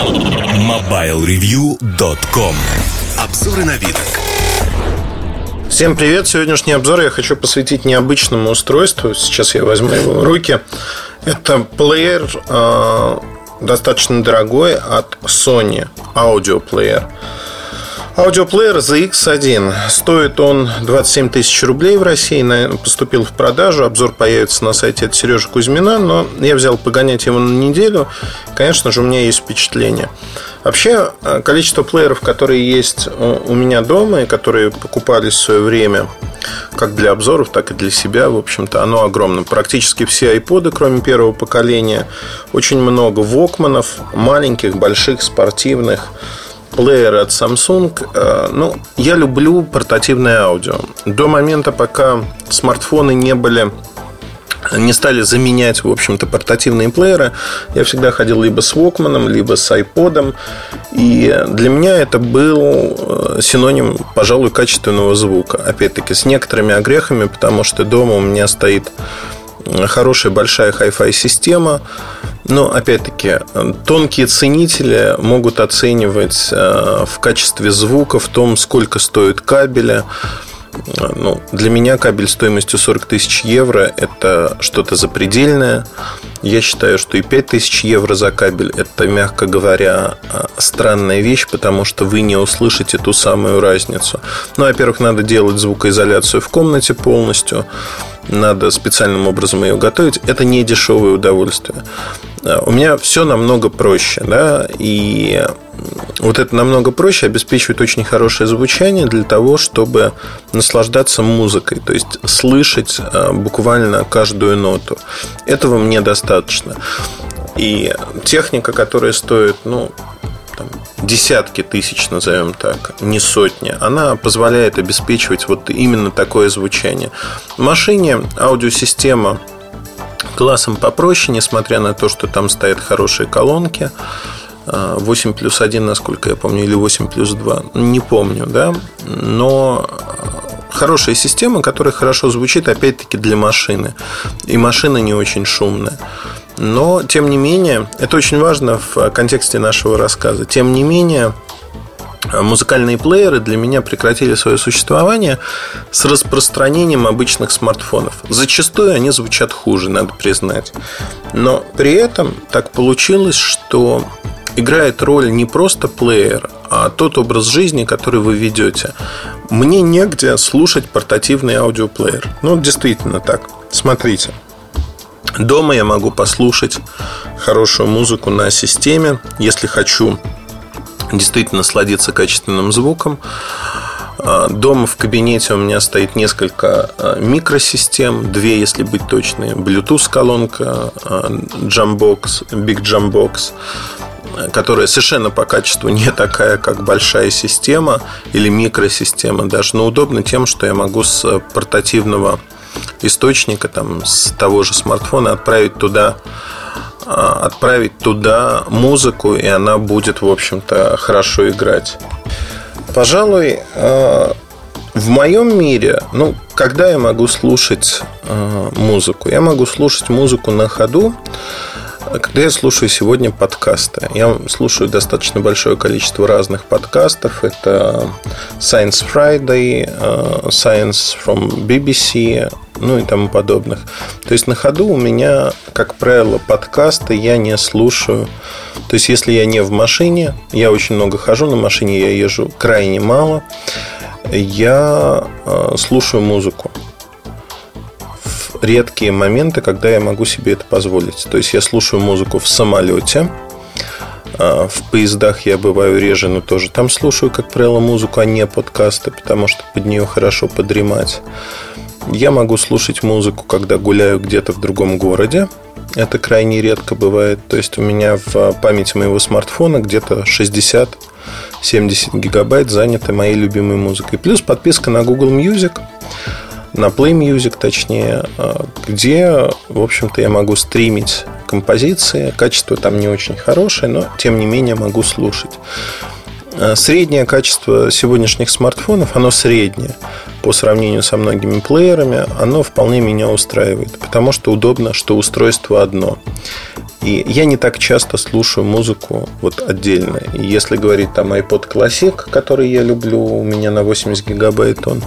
MobileReview.com 0.00 2.56
Обзоры 3.18 3.66
на 3.66 3.76
вид. 3.76 3.94
Всем 5.68 5.94
привет! 5.94 6.26
Сегодняшний 6.26 6.72
обзор 6.72 7.02
я 7.02 7.10
хочу 7.10 7.36
посвятить 7.36 7.84
необычному 7.84 8.48
устройству. 8.48 9.14
Сейчас 9.14 9.54
я 9.54 9.62
возьму 9.62 9.90
его 9.90 10.14
в 10.14 10.24
руки. 10.24 10.60
Это 11.26 11.58
плеер 11.58 12.26
э, 12.48 13.18
достаточно 13.60 14.24
дорогой 14.24 14.74
от 14.74 15.18
Sony, 15.24 15.86
аудиоплеер. 16.14 17.06
Аудиоплеер 18.16 18.78
ZX1. 18.78 19.72
Стоит 19.88 20.40
он 20.40 20.68
27 20.82 21.28
тысяч 21.28 21.62
рублей 21.62 21.96
в 21.96 22.02
России. 22.02 22.42
Поступил 22.76 23.24
в 23.24 23.30
продажу. 23.30 23.84
Обзор 23.84 24.12
появится 24.12 24.64
на 24.64 24.72
сайте 24.72 25.06
от 25.06 25.14
Сережи 25.14 25.48
Кузьмина. 25.48 25.98
Но 25.98 26.26
я 26.40 26.56
взял 26.56 26.76
погонять 26.76 27.26
его 27.26 27.38
на 27.38 27.52
неделю. 27.52 28.08
Конечно 28.56 28.90
же, 28.90 29.00
у 29.00 29.04
меня 29.04 29.20
есть 29.20 29.38
впечатление. 29.38 30.10
Вообще, 30.64 31.12
э, 31.22 31.40
количество 31.42 31.82
плееров, 31.84 32.20
которые 32.20 32.68
есть 32.68 33.08
у 33.16 33.54
меня 33.54 33.80
дома 33.80 34.22
и 34.22 34.26
которые 34.26 34.70
покупались 34.70 35.34
в 35.34 35.40
свое 35.40 35.60
время, 35.60 36.06
как 36.74 36.94
для 36.94 37.12
обзоров, 37.12 37.50
так 37.50 37.70
и 37.70 37.74
для 37.74 37.90
себя, 37.90 38.28
в 38.28 38.36
общем-то, 38.36 38.82
оно 38.82 39.04
огромно. 39.04 39.44
Практически 39.44 40.04
все 40.04 40.32
айподы, 40.32 40.70
кроме 40.70 41.00
первого 41.00 41.32
поколения, 41.32 42.06
очень 42.52 42.78
много 42.78 43.20
вокманов, 43.20 44.00
маленьких, 44.12 44.76
больших, 44.76 45.22
спортивных, 45.22 46.08
плееры 46.70 47.18
от 47.18 47.30
Samsung. 47.30 47.92
Э, 48.14 48.48
ну, 48.52 48.76
я 48.96 49.14
люблю 49.14 49.62
портативное 49.62 50.40
аудио. 50.42 50.76
До 51.04 51.28
момента, 51.28 51.72
пока 51.72 52.24
смартфоны 52.48 53.14
не 53.14 53.34
были 53.34 53.70
не 54.76 54.92
стали 54.92 55.22
заменять, 55.22 55.84
в 55.84 55.90
общем-то, 55.90 56.26
портативные 56.26 56.90
плееры. 56.90 57.32
Я 57.74 57.84
всегда 57.84 58.10
ходил 58.10 58.42
либо 58.42 58.60
с 58.60 58.74
Walkman, 58.74 59.28
либо 59.28 59.56
с 59.56 59.70
iPod. 59.70 60.34
И 60.92 61.44
для 61.48 61.70
меня 61.70 61.96
это 61.96 62.18
был 62.18 62.58
э, 62.58 63.38
синоним, 63.42 63.96
пожалуй, 64.14 64.50
качественного 64.50 65.14
звука. 65.14 65.56
Опять-таки, 65.56 66.14
с 66.14 66.24
некоторыми 66.24 66.74
огрехами, 66.74 67.26
потому 67.26 67.64
что 67.64 67.84
дома 67.84 68.16
у 68.16 68.20
меня 68.20 68.46
стоит 68.46 68.92
хорошая 69.86 70.32
большая 70.32 70.72
Hi-Fi 70.72 71.12
система. 71.12 71.80
Но, 72.44 72.72
опять-таки, 72.72 73.38
тонкие 73.86 74.26
ценители 74.26 75.14
могут 75.18 75.60
оценивать 75.60 76.48
э, 76.50 77.04
в 77.06 77.20
качестве 77.20 77.70
звука, 77.70 78.18
в 78.18 78.28
том, 78.28 78.56
сколько 78.56 78.98
стоит 78.98 79.40
кабеля, 79.40 80.04
ну, 81.16 81.40
для 81.52 81.70
меня 81.70 81.98
кабель 81.98 82.28
стоимостью 82.28 82.78
40 82.78 83.06
тысяч 83.06 83.42
евро– 83.42 83.92
это 83.96 84.56
что-то 84.60 84.96
запредельное. 84.96 85.86
Я 86.42 86.60
считаю, 86.60 86.98
что 86.98 87.18
и 87.18 87.22
5 87.22 87.46
тысяч 87.46 87.84
евро 87.84 88.14
за 88.14 88.30
кабель– 88.30 88.72
это, 88.76 89.06
мягко 89.06 89.46
говоря, 89.46 90.14
странная 90.56 91.20
вещь, 91.20 91.46
потому 91.50 91.84
что 91.84 92.04
вы 92.04 92.20
не 92.22 92.36
услышите 92.36 92.98
ту 92.98 93.12
самую 93.12 93.60
разницу. 93.60 94.20
Ну, 94.56 94.64
во-первых, 94.64 95.00
надо 95.00 95.22
делать 95.22 95.58
звукоизоляцию 95.58 96.40
в 96.40 96.48
комнате 96.48 96.94
полностью 96.94 97.66
надо 98.30 98.70
специальным 98.70 99.26
образом 99.26 99.62
ее 99.64 99.76
готовить. 99.76 100.20
Это 100.26 100.44
не 100.44 100.62
дешевое 100.62 101.12
удовольствие. 101.12 101.82
У 102.42 102.70
меня 102.70 102.96
все 102.96 103.24
намного 103.24 103.68
проще, 103.68 104.22
да, 104.24 104.66
и 104.78 105.44
вот 106.18 106.38
это 106.38 106.54
намного 106.54 106.90
проще 106.90 107.26
обеспечивает 107.26 107.80
очень 107.80 108.04
хорошее 108.04 108.46
звучание 108.46 109.06
для 109.06 109.24
того, 109.24 109.56
чтобы 109.56 110.12
наслаждаться 110.52 111.22
музыкой, 111.22 111.80
то 111.84 111.92
есть 111.92 112.18
слышать 112.24 112.98
э, 112.98 113.32
буквально 113.32 114.04
каждую 114.04 114.56
ноту. 114.56 114.98
Этого 115.46 115.78
мне 115.78 116.00
достаточно. 116.00 116.76
И 117.56 117.94
техника, 118.24 118.72
которая 118.72 119.12
стоит, 119.12 119.56
ну, 119.64 119.90
там, 120.60 121.06
десятки 121.06 121.62
тысяч, 121.62 122.10
назовем 122.10 122.52
так, 122.52 123.00
не 123.00 123.18
сотни, 123.18 123.74
она 123.80 124.16
позволяет 124.16 124.78
обеспечивать 124.78 125.48
вот 125.48 125.70
именно 125.70 126.10
такое 126.10 126.48
звучание. 126.50 127.10
В 127.56 127.62
машине 127.62 128.22
аудиосистема 128.38 129.40
классом 130.36 130.76
попроще, 130.76 131.34
несмотря 131.34 131.80
на 131.80 131.94
то, 131.94 132.08
что 132.08 132.26
там 132.26 132.48
стоят 132.48 132.80
хорошие 132.80 133.26
колонки. 133.26 133.90
8 134.66 135.32
плюс 135.32 135.60
1, 135.60 135.84
насколько 135.84 136.28
я 136.28 136.36
помню, 136.36 136.62
или 136.62 136.74
8 136.74 137.08
плюс 137.08 137.32
2, 137.32 137.62
не 137.74 137.98
помню, 137.98 138.46
да, 138.46 138.72
но 139.04 139.88
хорошая 140.70 141.16
система, 141.16 141.60
которая 141.62 141.92
хорошо 141.92 142.30
звучит, 142.30 142.68
опять-таки, 142.68 143.16
для 143.16 143.36
машины. 143.36 143.94
И 144.44 144.56
машина 144.56 144.98
не 144.98 145.14
очень 145.14 145.44
шумная. 145.44 145.98
Но, 146.60 147.02
тем 147.02 147.30
не 147.30 147.38
менее, 147.38 147.88
это 147.98 148.18
очень 148.18 148.38
важно 148.38 148.78
в 148.78 149.10
контексте 149.10 149.58
нашего 149.58 149.96
рассказа. 149.96 150.44
Тем 150.44 150.74
не 150.74 150.82
менее, 150.82 151.32
музыкальные 152.32 152.98
плееры 152.98 153.40
для 153.40 153.56
меня 153.56 153.80
прекратили 153.80 154.34
свое 154.34 154.58
существование 154.58 155.38
с 155.90 156.04
распространением 156.04 157.06
обычных 157.06 157.50
смартфонов. 157.50 158.22
Зачастую 158.28 158.94
они 158.94 159.10
звучат 159.10 159.54
хуже, 159.54 159.88
надо 159.88 160.12
признать. 160.12 160.74
Но 161.32 161.64
при 161.78 161.94
этом 161.94 162.34
так 162.50 162.70
получилось, 162.72 163.36
что 163.36 164.04
играет 164.56 165.00
роль 165.02 165.32
не 165.32 165.46
просто 165.46 165.88
плеер, 165.88 166.50
а 166.68 166.90
тот 166.90 167.16
образ 167.16 167.46
жизни, 167.46 167.86
который 167.86 168.20
вы 168.20 168.36
ведете. 168.36 168.92
Мне 169.48 169.80
негде 169.80 170.36
слушать 170.36 170.84
портативный 170.90 171.54
аудиоплеер. 171.54 172.28
Ну, 172.42 172.60
действительно 172.60 173.20
так. 173.20 173.48
Смотрите. 173.70 174.30
Дома 175.38 175.74
я 175.74 175.84
могу 175.84 176.10
послушать 176.10 176.78
хорошую 177.38 177.88
музыку 177.88 178.30
на 178.30 178.50
системе, 178.50 179.18
если 179.38 179.66
хочу 179.66 180.18
действительно 181.12 181.58
насладиться 181.58 182.12
качественным 182.12 182.72
звуком. 182.72 183.18
А, 184.18 184.48
дома 184.48 184.86
в 184.86 184.96
кабинете 184.96 185.54
у 185.54 185.56
меня 185.56 185.80
стоит 185.80 186.14
несколько 186.14 186.90
а, 186.98 187.18
микросистем, 187.18 188.30
две, 188.30 188.58
если 188.58 188.82
быть 188.82 189.06
точной, 189.08 189.52
Bluetooth 189.52 190.10
колонка, 190.10 190.92
а, 191.04 191.30
Jambox, 191.62 192.48
Big 192.50 192.82
Jambox, 192.82 193.52
которая 194.52 194.86
совершенно 194.86 195.30
по 195.30 195.44
качеству 195.44 195.88
не 195.88 196.10
такая, 196.10 196.58
как 196.58 196.84
большая 196.84 197.30
система 197.30 198.02
или 198.32 198.48
микросистема, 198.48 199.48
даже 199.48 199.76
но 199.76 199.86
удобно 199.86 200.22
тем, 200.22 200.46
что 200.46 200.66
я 200.66 200.74
могу 200.74 201.02
с 201.02 201.40
портативного 201.54 202.38
источника, 203.02 203.68
там, 203.68 204.04
с 204.04 204.32
того 204.32 204.62
же 204.62 204.74
смартфона 204.74 205.32
отправить 205.32 205.74
туда 205.74 206.16
а, 207.06 207.46
отправить 207.46 207.98
туда 207.98 208.64
музыку, 208.68 209.34
и 209.34 209.46
она 209.46 209.78
будет, 209.78 210.22
в 210.22 210.28
общем-то, 210.28 210.96
хорошо 210.96 211.48
играть. 211.48 211.98
Пожалуй, 212.94 213.60
а, 213.74 214.32
в 214.94 215.08
моем 215.08 215.58
мире, 215.58 216.02
ну, 216.12 216.34
когда 216.54 216.90
я 216.90 216.98
могу 216.98 217.26
слушать 217.26 218.02
а, 218.24 218.70
музыку? 218.76 219.28
Я 219.28 219.40
могу 219.40 219.66
слушать 219.66 220.08
музыку 220.08 220.50
на 220.50 220.68
ходу, 220.68 221.14
когда 222.18 222.42
я 222.42 222.50
слушаю 222.50 222.88
сегодня 222.88 223.30
подкасты. 223.30 224.08
Я 224.14 224.36
слушаю 224.48 224.90
достаточно 224.90 225.40
большое 225.40 225.76
количество 225.76 226.26
разных 226.26 226.64
подкастов. 226.64 227.44
Это 227.44 228.10
Science 228.58 229.04
Friday, 229.12 229.88
Science 230.48 231.16
from 231.24 231.66
BBC, 231.66 232.52
ну 232.80 232.98
и 232.98 233.02
тому 233.02 233.28
подобных. 233.28 233.80
То 234.24 234.32
есть 234.32 234.46
на 234.46 234.54
ходу 234.54 234.88
у 234.88 234.96
меня, 234.96 235.52
как 235.72 235.94
правило, 235.94 236.38
подкасты 236.38 237.14
я 237.14 237.36
не 237.36 237.56
слушаю. 237.56 238.28
То 238.88 238.94
есть 238.94 239.08
если 239.08 239.32
я 239.32 239.46
не 239.46 239.62
в 239.62 239.70
машине, 239.70 240.34
я 240.52 240.72
очень 240.72 240.96
много 240.96 241.16
хожу 241.16 241.46
на 241.46 241.56
машине, 241.56 242.00
я 242.00 242.10
езжу 242.10 242.50
крайне 242.58 242.98
мало, 242.98 243.44
я 244.32 245.24
э, 245.44 245.74
слушаю 245.76 246.22
музыку 246.22 246.70
редкие 248.62 249.12
моменты, 249.12 249.60
когда 249.60 249.88
я 249.88 250.00
могу 250.00 250.24
себе 250.24 250.52
это 250.52 250.64
позволить. 250.64 251.26
То 251.30 251.36
есть 251.36 251.54
я 251.54 251.60
слушаю 251.60 252.00
музыку 252.00 252.38
в 252.38 252.48
самолете, 252.48 253.30
э, 254.38 254.68
в 254.68 254.90
поездах 254.90 255.46
я 255.46 255.58
бываю 255.58 255.98
реже, 256.00 256.28
но 256.28 256.40
тоже 256.40 256.70
там 256.70 256.90
слушаю, 256.90 257.30
как 257.30 257.50
правило, 257.50 257.80
музыку, 257.80 258.20
а 258.20 258.24
не 258.24 258.46
подкасты, 258.46 259.10
потому 259.10 259.46
что 259.48 259.64
под 259.74 259.86
нее 259.86 260.06
хорошо 260.06 260.48
подремать. 260.48 261.22
Я 262.12 262.30
могу 262.30 262.56
слушать 262.56 263.02
музыку, 263.02 263.44
когда 263.44 263.76
гуляю 263.78 264.18
где-то 264.18 264.52
в 264.52 264.60
другом 264.60 264.98
городе. 264.98 265.48
Это 265.96 266.18
крайне 266.18 266.62
редко 266.62 266.94
бывает. 266.94 267.40
То 267.48 267.56
есть 267.56 267.78
у 267.78 267.82
меня 267.82 268.16
в 268.16 268.52
памяти 268.60 268.96
моего 268.96 269.18
смартфона 269.18 269.78
где-то 269.78 270.24
60-70 270.24 270.88
гигабайт 272.14 272.70
заняты 272.70 273.12
моей 273.12 273.34
любимой 273.34 273.76
музыкой. 273.76 274.18
Плюс 274.18 274.40
подписка 274.40 274.90
на 274.90 275.02
Google 275.04 275.30
Music, 275.30 275.80
на 276.72 276.86
Play 276.86 277.12
Music 277.12 277.56
точнее, 277.58 278.24
а, 278.38 278.66
где, 278.86 279.50
в 279.68 279.80
общем-то, 279.80 280.20
я 280.20 280.28
могу 280.28 280.56
стримить 280.56 281.24
композиции. 281.46 282.32
Качество 282.36 282.76
там 282.76 283.00
не 283.00 283.08
очень 283.08 283.36
хорошее, 283.36 283.90
но 283.92 284.06
тем 284.18 284.38
не 284.38 284.46
менее 284.46 284.74
могу 284.74 285.02
слушать. 285.02 285.58
Э, 286.60 286.76
среднее 286.76 287.24
качество 287.24 287.90
сегодняшних 287.90 288.50
смартфонов, 288.50 289.16
оно 289.16 289.30
среднее 289.30 289.96
по 290.42 290.52
сравнению 290.52 291.02
со 291.02 291.16
многими 291.16 291.58
плеерами, 291.60 292.26
оно 292.38 292.62
вполне 292.62 293.00
меня 293.00 293.28
устраивает, 293.28 293.98
потому 293.98 294.30
что 294.30 294.52
удобно, 294.52 294.92
что 294.92 295.16
устройство 295.16 295.82
одно. 295.82 296.18
И 297.00 297.24
я 297.26 297.46
не 297.46 297.56
так 297.56 297.78
часто 297.78 298.18
слушаю 298.18 298.64
музыку 298.66 299.26
вот 299.40 299.62
отдельно. 299.66 300.20
И 300.34 300.44
если 300.44 300.76
говорить 300.76 301.14
там 301.14 301.32
iPod 301.32 301.66
Classic, 301.66 302.14
который 302.30 302.68
я 302.68 302.82
люблю, 302.82 303.24
у 303.24 303.42
меня 303.42 303.70
на 303.70 303.82
80 303.82 304.28
гигабайт 304.28 304.86
он 304.86 305.02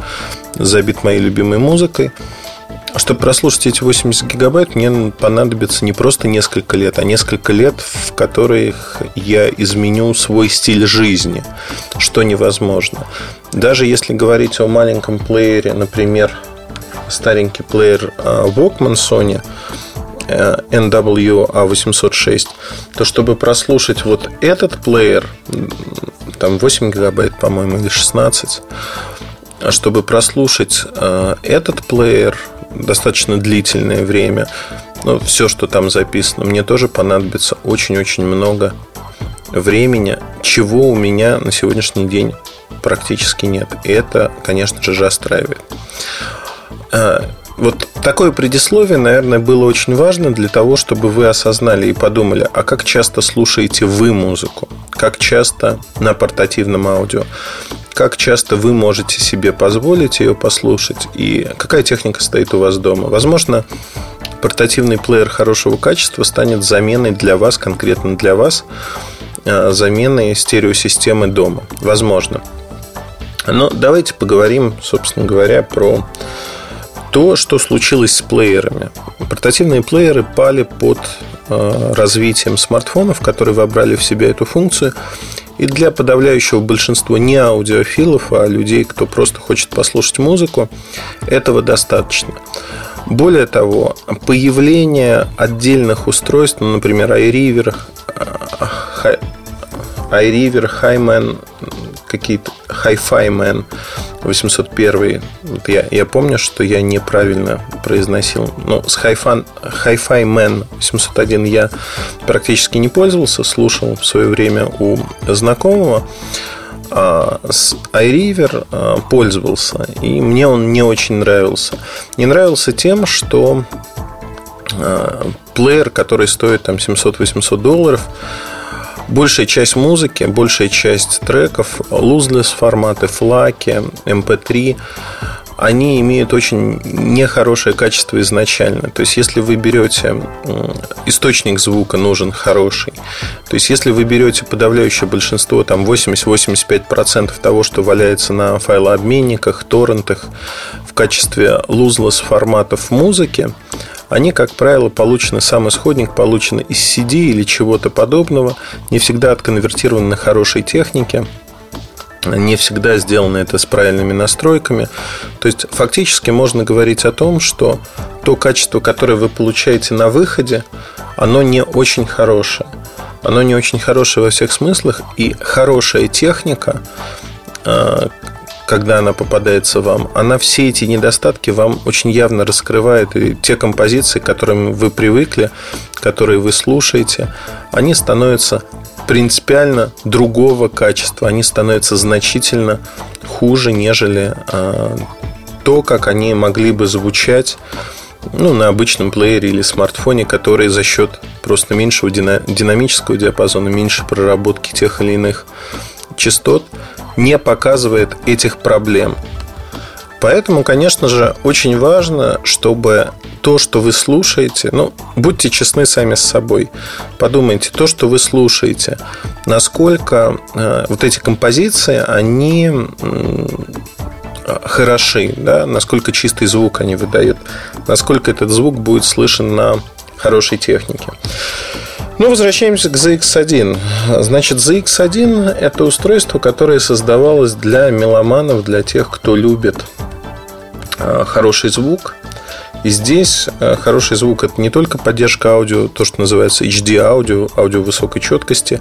забит 0.56 1.04
моей 1.04 1.20
любимой 1.20 1.60
музыкой– 1.60 2.12
чтобы 3.00 3.20
прослушать 3.20 3.68
эти 3.68 3.84
80 3.84 4.28
гигабайт, 4.28 4.76
мне 4.76 5.12
понадобится 5.12 5.84
не 5.84 5.94
просто 5.94 6.28
несколько 6.28 6.78
лет, 6.78 7.00
а 7.00 7.04
несколько 7.04 7.52
лет, 7.52 7.76
в 7.80 8.14
которых 8.14 9.02
я 9.16 9.50
изменю 9.50 10.14
свой 10.14 10.50
стиль 10.50 10.86
жизни, 10.86 11.44
что 11.98 12.24
невозможно. 12.24 13.08
Даже 13.52 13.86
если 13.86 14.14
говорить 14.14 14.60
о 14.60 14.68
маленьком 14.68 15.18
плеере, 15.20 15.74
например, 15.74 16.32
старенький 17.10 17.64
плеер 17.64 18.14
а, 18.18 18.46
Walkman 18.48 18.94
Sony 18.94 19.42
э, 20.28 20.58
NWA806, 20.72 22.48
то 22.96 23.06
чтобы 23.06 23.36
прослушать 23.36 24.06
вот 24.06 24.30
этот 24.42 24.82
плеер, 24.82 25.28
там 26.40 26.58
8 26.58 26.92
гигабайт, 26.92 27.40
по-моему, 27.40 27.78
или 27.78 27.90
16, 27.90 28.62
а 29.62 29.72
чтобы 29.72 30.04
прослушать 30.04 30.84
э, 30.96 31.36
этот 31.44 31.84
плеер 31.86 32.38
достаточно 32.76 33.38
длительное 33.38 34.06
время, 34.06 34.48
ну, 35.04 35.20
все, 35.20 35.48
что 35.48 35.68
там 35.68 35.90
записано, 35.90 36.46
мне 36.46 36.64
тоже 36.64 36.88
понадобится 36.88 37.58
очень-очень 37.64 38.26
много 38.26 38.74
времени, 39.50 40.18
чего 40.42 40.90
у 40.90 40.96
меня 40.96 41.38
на 41.40 41.52
сегодняшний 41.52 42.08
день 42.08 42.34
практически 42.82 43.46
нет. 43.46 43.68
И 43.84 43.92
это, 43.92 44.32
конечно 44.44 44.82
же, 44.82 44.94
расстраивает. 45.04 45.62
Вот 47.56 47.88
такое 48.02 48.32
предисловие, 48.32 48.98
наверное, 48.98 49.38
было 49.38 49.66
очень 49.66 49.94
важно 49.94 50.34
для 50.34 50.50
того, 50.50 50.76
чтобы 50.76 51.10
вы 51.10 51.28
осознали 51.28 51.88
и 51.88 51.94
подумали, 51.94 52.50
а 52.52 52.64
как 52.64 52.84
часто 52.84 53.22
слушаете 53.22 53.86
вы 53.86 54.12
музыку? 54.12 54.68
Как 55.04 55.18
часто 55.18 55.82
на 56.00 56.14
портативном 56.14 56.88
аудио? 56.88 57.26
как 57.94 58.16
часто 58.16 58.56
вы 58.56 58.72
можете 58.72 59.20
себе 59.20 59.52
позволить 59.52 60.22
ее 60.22 60.34
послушать 60.34 61.10
и 61.14 61.46
какая 61.58 61.84
техника 61.84 62.24
стоит 62.24 62.54
у 62.54 62.60
вас 62.60 62.78
дома. 62.78 63.10
Возможно, 63.10 63.66
портативный 64.42 64.98
плеер 64.98 65.28
хорошего 65.28 65.76
качества 65.76 66.24
станет 66.24 66.64
заменой 66.64 67.12
для 67.12 67.36
вас, 67.36 67.58
конкретно 67.58 68.16
для 68.16 68.34
вас, 68.36 68.64
а, 69.44 69.72
заменой 69.72 70.36
стереосистемы 70.36 71.28
дома. 71.28 71.64
Возможно. 71.82 72.42
Но 73.46 73.70
давайте 73.70 74.14
поговорим, 74.14 74.74
собственно 74.82 75.26
говоря, 75.26 75.64
про 75.64 76.08
то, 77.14 77.36
что 77.36 77.60
случилось 77.60 78.16
с 78.16 78.22
плеерами. 78.24 78.90
Портативные 79.30 79.84
плееры 79.84 80.24
пали 80.24 80.64
под 80.64 80.98
а, 81.48 81.94
развитием 81.94 82.58
смартфонов, 82.58 83.22
которые 83.22 83.54
вобрали 83.54 83.96
в 83.96 84.04
себя 84.04 84.30
эту 84.30 84.46
функцию 84.46 84.94
и 85.60 85.68
для 85.68 85.92
подавляющего 85.92 86.60
большинства 86.60 87.18
не 87.18 87.36
аудиофилов, 87.36 88.34
а 88.34 88.48
людей, 88.48 88.84
кто 88.84 89.06
просто 89.06 89.40
хочет 89.40 89.70
послушать 89.70 90.18
музыку, 90.18 90.70
этого 91.28 91.62
достаточно. 91.62 92.34
Более 93.06 93.46
того, 93.46 93.96
появление 94.26 95.28
отдельных 95.38 96.08
устройств, 96.08 96.62
ну, 96.62 96.74
например, 96.74 97.12
iRiver, 97.12 97.76
iRiver, 100.14 100.70
Highman, 100.82 101.38
какие-то 102.08 102.52
Hi-Fi 102.68 103.28
Man 103.30 103.66
801. 104.22 105.22
Вот 105.44 105.68
я, 105.68 105.86
я 105.90 106.06
помню, 106.06 106.38
что 106.38 106.64
я 106.64 106.82
неправильно 106.82 107.62
произносил. 107.84 108.54
Но 108.66 108.84
с 108.84 108.98
Hi-Fi, 108.98 109.46
Man 110.24 110.66
801 110.72 111.44
я 111.46 111.70
практически 112.28 112.78
не 112.78 112.90
пользовался, 112.90 113.44
слушал 113.44 113.96
в 113.96 114.06
свое 114.06 114.28
время 114.28 114.68
у 114.80 114.98
знакомого. 115.28 116.08
А 116.92 117.40
с 117.50 117.76
iRiver 117.92 118.68
а, 118.72 118.98
пользовался, 119.10 119.88
и 120.02 120.22
мне 120.22 120.48
он 120.48 120.72
не 120.72 120.84
очень 120.84 121.16
нравился. 121.16 121.80
Не 122.18 122.28
нравился 122.28 122.72
тем, 122.72 123.08
что 123.08 123.66
а, 124.74 125.32
плеер, 125.56 125.90
который 125.90 126.28
стоит 126.28 126.64
там 126.64 126.76
700-800 126.76 127.58
долларов, 127.58 128.02
Большая 129.08 129.46
часть 129.46 129.76
музыки, 129.76 130.24
большая 130.24 130.70
часть 130.70 131.22
треков, 131.22 131.82
lossless 131.90 132.56
форматы, 132.56 133.08
флаки, 133.08 133.82
MP3, 134.06 134.78
они 135.58 136.02
имеют 136.02 136.34
очень 136.34 136.82
нехорошее 136.84 137.76
качество 137.76 138.20
изначально. 138.22 138.90
То 138.90 139.02
есть, 139.02 139.18
если 139.18 139.40
вы 139.40 139.56
берете 139.56 140.22
источник 141.06 141.60
звука 141.60 141.98
нужен 141.98 142.32
хороший, 142.32 142.94
то 143.48 143.54
есть, 143.54 143.70
если 143.70 143.92
вы 143.92 144.04
берете 144.04 144.46
подавляющее 144.46 145.08
большинство, 145.08 145.64
там 145.64 145.86
80-85% 145.86 147.40
того, 147.40 147.64
что 147.64 147.84
валяется 147.84 148.34
на 148.34 148.58
файлообменниках, 148.58 149.64
торрентах 149.64 150.26
в 150.88 150.94
качестве 150.94 151.62
lossless 151.68 152.24
форматов 152.24 152.90
музыки, 152.90 153.50
они, 154.14 154.32
как 154.32 154.52
правило, 154.52 154.90
получены, 154.90 155.42
сам 155.42 155.68
исходник 155.68 156.14
получен 156.14 156.60
из 156.60 156.78
CD 156.78 157.16
или 157.16 157.42
чего-то 157.44 157.90
подобного, 157.90 158.56
не 158.92 159.00
всегда 159.00 159.32
отконвертированы 159.32 160.08
на 160.08 160.16
хорошей 160.16 160.62
технике, 160.62 161.26
не 162.24 162.56
всегда 162.56 162.98
сделано 163.00 163.38
это 163.38 163.58
с 163.58 163.66
правильными 163.66 164.14
настройками. 164.14 164.88
То 165.40 165.48
есть 165.48 165.66
фактически 165.72 166.30
можно 166.30 166.64
говорить 166.64 167.06
о 167.06 167.12
том, 167.12 167.40
что 167.40 167.80
то 168.24 168.36
качество, 168.36 168.80
которое 168.80 169.16
вы 169.16 169.30
получаете 169.30 169.96
на 169.96 170.10
выходе, 170.10 170.64
оно 171.18 171.42
не 171.42 171.64
очень 171.64 172.06
хорошее. 172.06 172.70
Оно 173.24 173.42
не 173.42 173.56
очень 173.56 173.80
хорошее 173.80 174.26
во 174.26 174.30
всех 174.30 174.52
смыслах, 174.52 175.02
и 175.18 175.34
хорошая 175.40 176.08
техника, 176.08 176.82
а, 177.66 178.10
когда 178.66 179.00
она 179.00 179.14
попадается 179.14 179.82
вам, 179.82 180.10
она 180.14 180.38
все 180.38 180.70
эти 180.70 180.86
недостатки 180.86 181.50
вам 181.50 181.80
очень 181.86 182.12
явно 182.12 182.46
раскрывает. 182.46 183.16
И 183.16 183.36
те 183.36 183.56
композиции, 183.56 184.20
к 184.20 184.26
которым 184.26 184.74
вы 184.74 184.90
привыкли, 184.90 185.52
которые 185.96 186.40
вы 186.40 186.52
слушаете, 186.52 187.34
они 187.72 187.94
становятся 187.94 188.64
принципиально 189.08 189.92
другого 190.06 190.70
качества. 190.70 191.28
Они 191.28 191.44
становятся 191.44 191.98
значительно 191.98 192.80
хуже, 193.26 193.74
нежели 193.74 194.34
а, 194.48 194.98
то, 195.64 195.82
как 195.82 196.08
они 196.08 196.34
могли 196.34 196.72
бы 196.72 196.88
звучать 196.88 197.58
ну, 198.32 198.54
на 198.54 198.70
обычном 198.70 199.12
плеере 199.12 199.50
или 199.50 199.62
смартфоне, 199.62 200.26
который 200.26 200.70
за 200.70 200.84
счет 200.84 201.20
просто 201.42 201.76
меньшего 201.76 202.10
динамического 202.10 203.18
диапазона, 203.18 203.68
меньше 203.68 204.06
проработки 204.06 204.72
тех 204.72 205.02
или 205.02 205.14
иных 205.14 205.46
частот 206.16 206.64
не 207.18 207.38
показывает 207.38 208.16
этих 208.26 208.58
проблем. 208.58 209.16
Поэтому, 210.22 210.64
конечно 210.64 211.10
же, 211.10 211.36
очень 211.44 211.78
важно, 211.78 212.40
чтобы 212.46 213.12
то, 213.42 213.58
что 213.58 213.82
вы 213.82 213.92
слушаете, 213.92 214.70
ну, 214.72 214.94
будьте 215.18 215.50
честны 215.50 215.86
сами 215.86 216.16
с 216.16 216.22
собой. 216.22 216.70
Подумайте, 217.18 217.72
то, 217.74 217.88
что 217.88 218.08
вы 218.08 218.20
слушаете, 218.20 218.98
насколько 219.46 220.38
э, 220.56 220.86
вот 220.88 221.04
эти 221.04 221.20
композиции, 221.20 222.02
они 222.08 222.72
э, 223.02 223.48
хороши, 224.64 225.34
да, 225.36 225.66
насколько 225.66 226.14
чистый 226.14 226.48
звук 226.48 226.80
они 226.80 226.96
выдают, 226.96 227.38
насколько 227.88 228.32
этот 228.32 228.50
звук 228.50 228.80
будет 228.80 229.04
слышен 229.04 229.58
на 229.58 229.76
хорошей 230.16 230.58
технике. 230.58 231.08
Ну, 232.20 232.30
возвращаемся 232.30 232.90
к 232.90 232.94
ZX1. 232.94 234.22
Значит, 234.22 234.60
ZX1– 234.60 235.50
это 235.60 235.84
устройство, 235.84 236.38
которое 236.38 236.80
создавалось 236.80 237.54
для 237.54 237.90
меломанов, 237.90 238.64
для 238.64 238.84
тех, 238.84 239.10
кто 239.10 239.36
любит 239.36 239.84
а, 241.00 241.26
хороший 241.26 241.72
звук. 241.72 242.16
И 242.84 242.90
здесь 242.90 243.50
а, 243.60 243.76
хороший 243.76 244.16
звук– 244.16 244.44
это 244.46 244.62
не 244.62 244.70
только 244.70 245.00
поддержка 245.00 245.54
аудио, 245.54 245.88
то, 245.88 246.06
что 246.06 246.22
называется 246.22 246.66
HD-аудио, 246.66 247.50
аудио 247.58 247.82
высокой 247.82 248.22
четкости, 248.22 248.80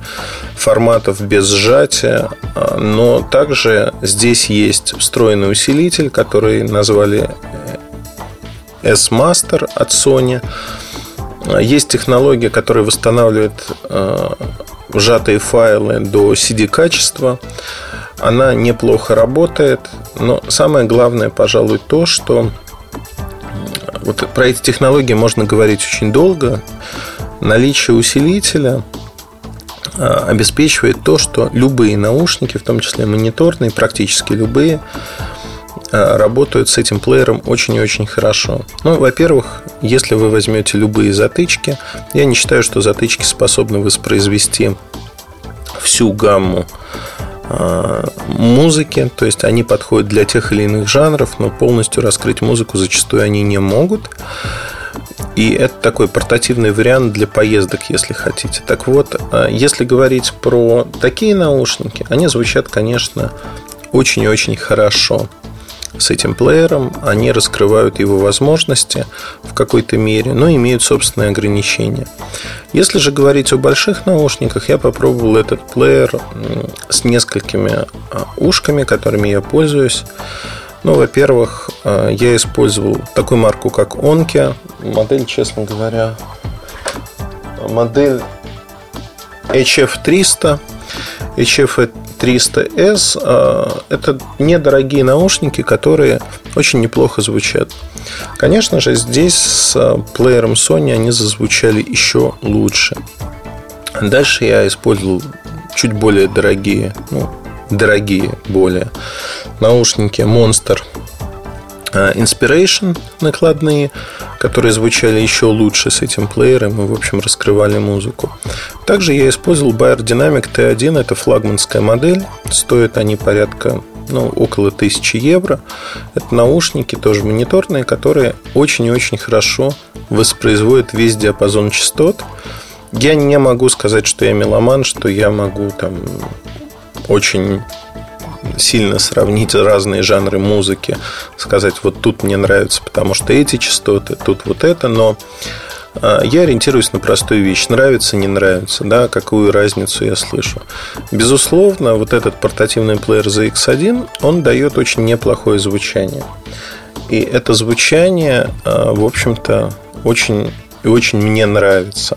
форматов 0.54 1.22
без 1.22 1.46
сжатия, 1.46 2.28
а, 2.54 2.76
но 2.76 3.22
также 3.22 3.94
здесь 4.02 4.50
есть 4.50 4.94
встроенный 4.98 5.50
усилитель, 5.50 6.10
который 6.10 6.64
назвали 6.64 7.30
S-Master 8.82 9.70
от 9.74 9.88
Sony– 9.88 10.42
есть 11.60 11.88
технология, 11.88 12.50
которая 12.50 12.84
восстанавливает 12.84 13.52
э, 13.88 14.28
сжатые 14.92 15.38
файлы 15.38 16.00
до 16.00 16.32
CD-качества. 16.34 17.38
Она 18.18 18.54
неплохо 18.54 19.14
работает, 19.14 19.80
но 20.18 20.42
самое 20.48 20.86
главное, 20.86 21.30
пожалуй, 21.30 21.78
то, 21.78 22.06
что 22.06 22.50
вот 24.02 24.28
про 24.34 24.46
эти 24.46 24.60
технологии 24.62 25.14
можно 25.14 25.44
говорить 25.44 25.80
очень 25.80 26.12
долго. 26.12 26.62
Наличие 27.40 27.96
усилителя 27.96 28.82
обеспечивает 29.98 31.02
то, 31.02 31.18
что 31.18 31.50
любые 31.52 31.96
наушники, 31.96 32.56
в 32.56 32.62
том 32.62 32.80
числе 32.80 33.06
мониторные, 33.06 33.70
практически 33.70 34.32
любые, 34.32 34.80
работают 35.92 36.68
с 36.68 36.78
этим 36.78 36.98
плеером 36.98 37.42
очень 37.46 37.74
и 37.74 37.80
очень 37.80 38.06
хорошо. 38.06 38.62
Ну, 38.82 38.98
во-первых, 38.98 39.62
если 39.82 40.14
вы 40.14 40.30
возьмете 40.30 40.78
любые 40.78 41.12
затычки, 41.12 41.78
я 42.14 42.24
не 42.24 42.34
считаю, 42.34 42.62
что 42.62 42.80
затычки 42.80 43.24
способны 43.24 43.78
воспроизвести 43.78 44.74
всю 45.80 46.12
гамму 46.12 46.66
а, 47.44 48.08
музыки, 48.28 49.10
то 49.14 49.26
есть 49.26 49.44
они 49.44 49.62
подходят 49.62 50.08
для 50.08 50.24
тех 50.24 50.52
или 50.52 50.62
иных 50.62 50.88
жанров, 50.88 51.38
но 51.38 51.50
полностью 51.50 52.02
раскрыть 52.02 52.40
музыку 52.40 52.78
зачастую 52.78 53.22
они 53.22 53.42
не 53.42 53.58
могут. 53.58 54.08
И 55.36 55.52
это 55.52 55.74
такой 55.74 56.08
портативный 56.08 56.72
вариант 56.72 57.12
для 57.14 57.26
поездок, 57.26 57.88
если 57.88 58.12
хотите. 58.12 58.62
Так 58.66 58.86
вот, 58.86 59.20
а, 59.30 59.48
если 59.48 59.84
говорить 59.84 60.32
про 60.40 60.86
такие 61.00 61.34
наушники, 61.34 62.06
они 62.08 62.28
звучат, 62.28 62.68
конечно, 62.68 63.32
очень 63.92 64.22
и 64.22 64.28
очень 64.28 64.56
хорошо 64.56 65.28
с 65.98 66.10
этим 66.10 66.34
плеером, 66.34 66.92
они 67.02 67.32
раскрывают 67.32 67.98
его 67.98 68.18
возможности 68.18 69.06
в 69.42 69.54
какой-то 69.54 69.96
мере, 69.96 70.32
но 70.32 70.50
имеют 70.50 70.82
собственные 70.82 71.30
ограничения. 71.30 72.06
Если 72.72 72.98
же 72.98 73.12
говорить 73.12 73.52
о 73.52 73.58
больших 73.58 74.06
наушниках, 74.06 74.68
я 74.68 74.78
попробовал 74.78 75.36
этот 75.36 75.60
плеер 75.68 76.18
с 76.88 77.04
несколькими 77.04 77.86
а, 78.10 78.26
ушками, 78.36 78.84
которыми 78.84 79.28
я 79.28 79.40
пользуюсь. 79.40 80.04
Ну, 80.82 80.94
во-первых, 80.94 81.70
а, 81.84 82.08
я 82.08 82.34
использовал 82.34 82.98
такую 83.14 83.38
марку, 83.38 83.70
как 83.70 83.94
Onke. 83.94 84.54
Модель, 84.80 85.26
честно 85.26 85.64
говоря, 85.64 86.14
модель 87.68 88.20
HF300. 89.48 90.58
HF 91.36 91.90
300S 92.18 93.20
а,– 93.22 93.82
это 93.88 94.18
недорогие 94.38 95.04
наушники, 95.04 95.62
которые 95.62 96.20
очень 96.56 96.80
неплохо 96.80 97.22
звучат. 97.22 97.70
Конечно 98.36 98.80
же, 98.80 98.94
здесь 98.94 99.34
с 99.34 99.76
а, 99.76 99.98
плеером 100.14 100.52
Sony 100.52 100.92
они 100.92 101.10
зазвучали 101.10 101.84
еще 101.86 102.34
лучше. 102.42 102.96
Дальше 104.00 104.44
я 104.44 104.66
использовал 104.66 105.22
чуть 105.74 105.92
более 105.92 106.28
дорогие, 106.28 106.94
ну, 107.10 107.30
дорогие 107.70 108.32
более 108.48 108.90
наушники 109.60 110.22
Monster 110.22 110.78
Inspiration 111.92 112.98
накладные, 113.20 113.90
которые 114.38 114.72
звучали 114.72 115.20
еще 115.20 115.46
лучше 115.46 115.90
с 115.90 116.02
этим 116.02 116.26
плеером 116.26 116.80
и, 116.82 116.86
в 116.86 116.92
общем, 116.92 117.20
раскрывали 117.20 117.78
музыку. 117.78 118.32
Также 118.86 119.12
я 119.12 119.28
использовал 119.28 119.72
Bayer 119.72 119.98
Dynamic 119.98 120.48
T1, 120.52 120.98
это 120.98 121.14
флагманская 121.14 121.82
модель, 121.82 122.24
стоят 122.50 122.96
они 122.96 123.16
порядка 123.16 123.82
ну, 124.08 124.28
около 124.28 124.68
1000 124.68 125.18
евро. 125.18 125.60
Это 126.14 126.34
наушники, 126.34 126.96
тоже 126.96 127.24
мониторные, 127.24 127.84
которые 127.84 128.34
очень 128.54 128.86
и 128.86 128.90
очень 128.90 129.18
хорошо 129.18 129.74
воспроизводят 130.10 130.92
весь 130.92 131.16
диапазон 131.16 131.70
частот. 131.70 132.22
Я 132.92 133.14
не 133.14 133.38
могу 133.38 133.68
сказать, 133.68 134.06
что 134.06 134.24
я 134.24 134.32
меломан, 134.32 134.84
что 134.84 135.08
я 135.08 135.30
могу 135.30 135.70
там 135.70 135.96
очень 137.08 137.62
сильно 138.56 138.98
сравнить 138.98 139.54
разные 139.54 140.02
жанры 140.02 140.38
музыки, 140.38 140.96
сказать, 141.36 141.74
вот 141.82 142.00
тут 142.00 142.22
мне 142.22 142.36
нравится, 142.36 142.82
потому 142.82 143.14
что 143.14 143.32
эти 143.32 143.56
частоты, 143.56 144.16
тут 144.16 144.46
вот 144.46 144.64
это, 144.64 144.88
но 144.88 145.16
а, 146.00 146.22
я 146.24 146.42
ориентируюсь 146.42 146.92
на 146.92 146.98
простую 146.98 147.42
вещь. 147.42 147.68
Нравится, 147.68 148.16
не 148.16 148.26
нравится, 148.26 148.84
да, 148.84 149.08
какую 149.08 149.52
разницу 149.52 150.04
я 150.04 150.16
слышу. 150.16 150.62
Безусловно, 151.10 151.94
вот 151.94 152.12
этот 152.12 152.40
портативный 152.40 152.96
плеер 152.96 153.26
ZX1, 153.26 154.08
он 154.22 154.42
дает 154.42 154.78
очень 154.78 155.04
неплохое 155.04 155.58
звучание. 155.58 156.24
И 157.08 157.20
это 157.20 157.54
звучание, 157.54 158.50
а, 158.64 158.92
в 158.94 159.04
общем-то, 159.04 159.70
очень 160.04 160.52
и 160.82 160.88
очень 160.88 161.20
мне 161.20 161.46
нравится. 161.46 162.16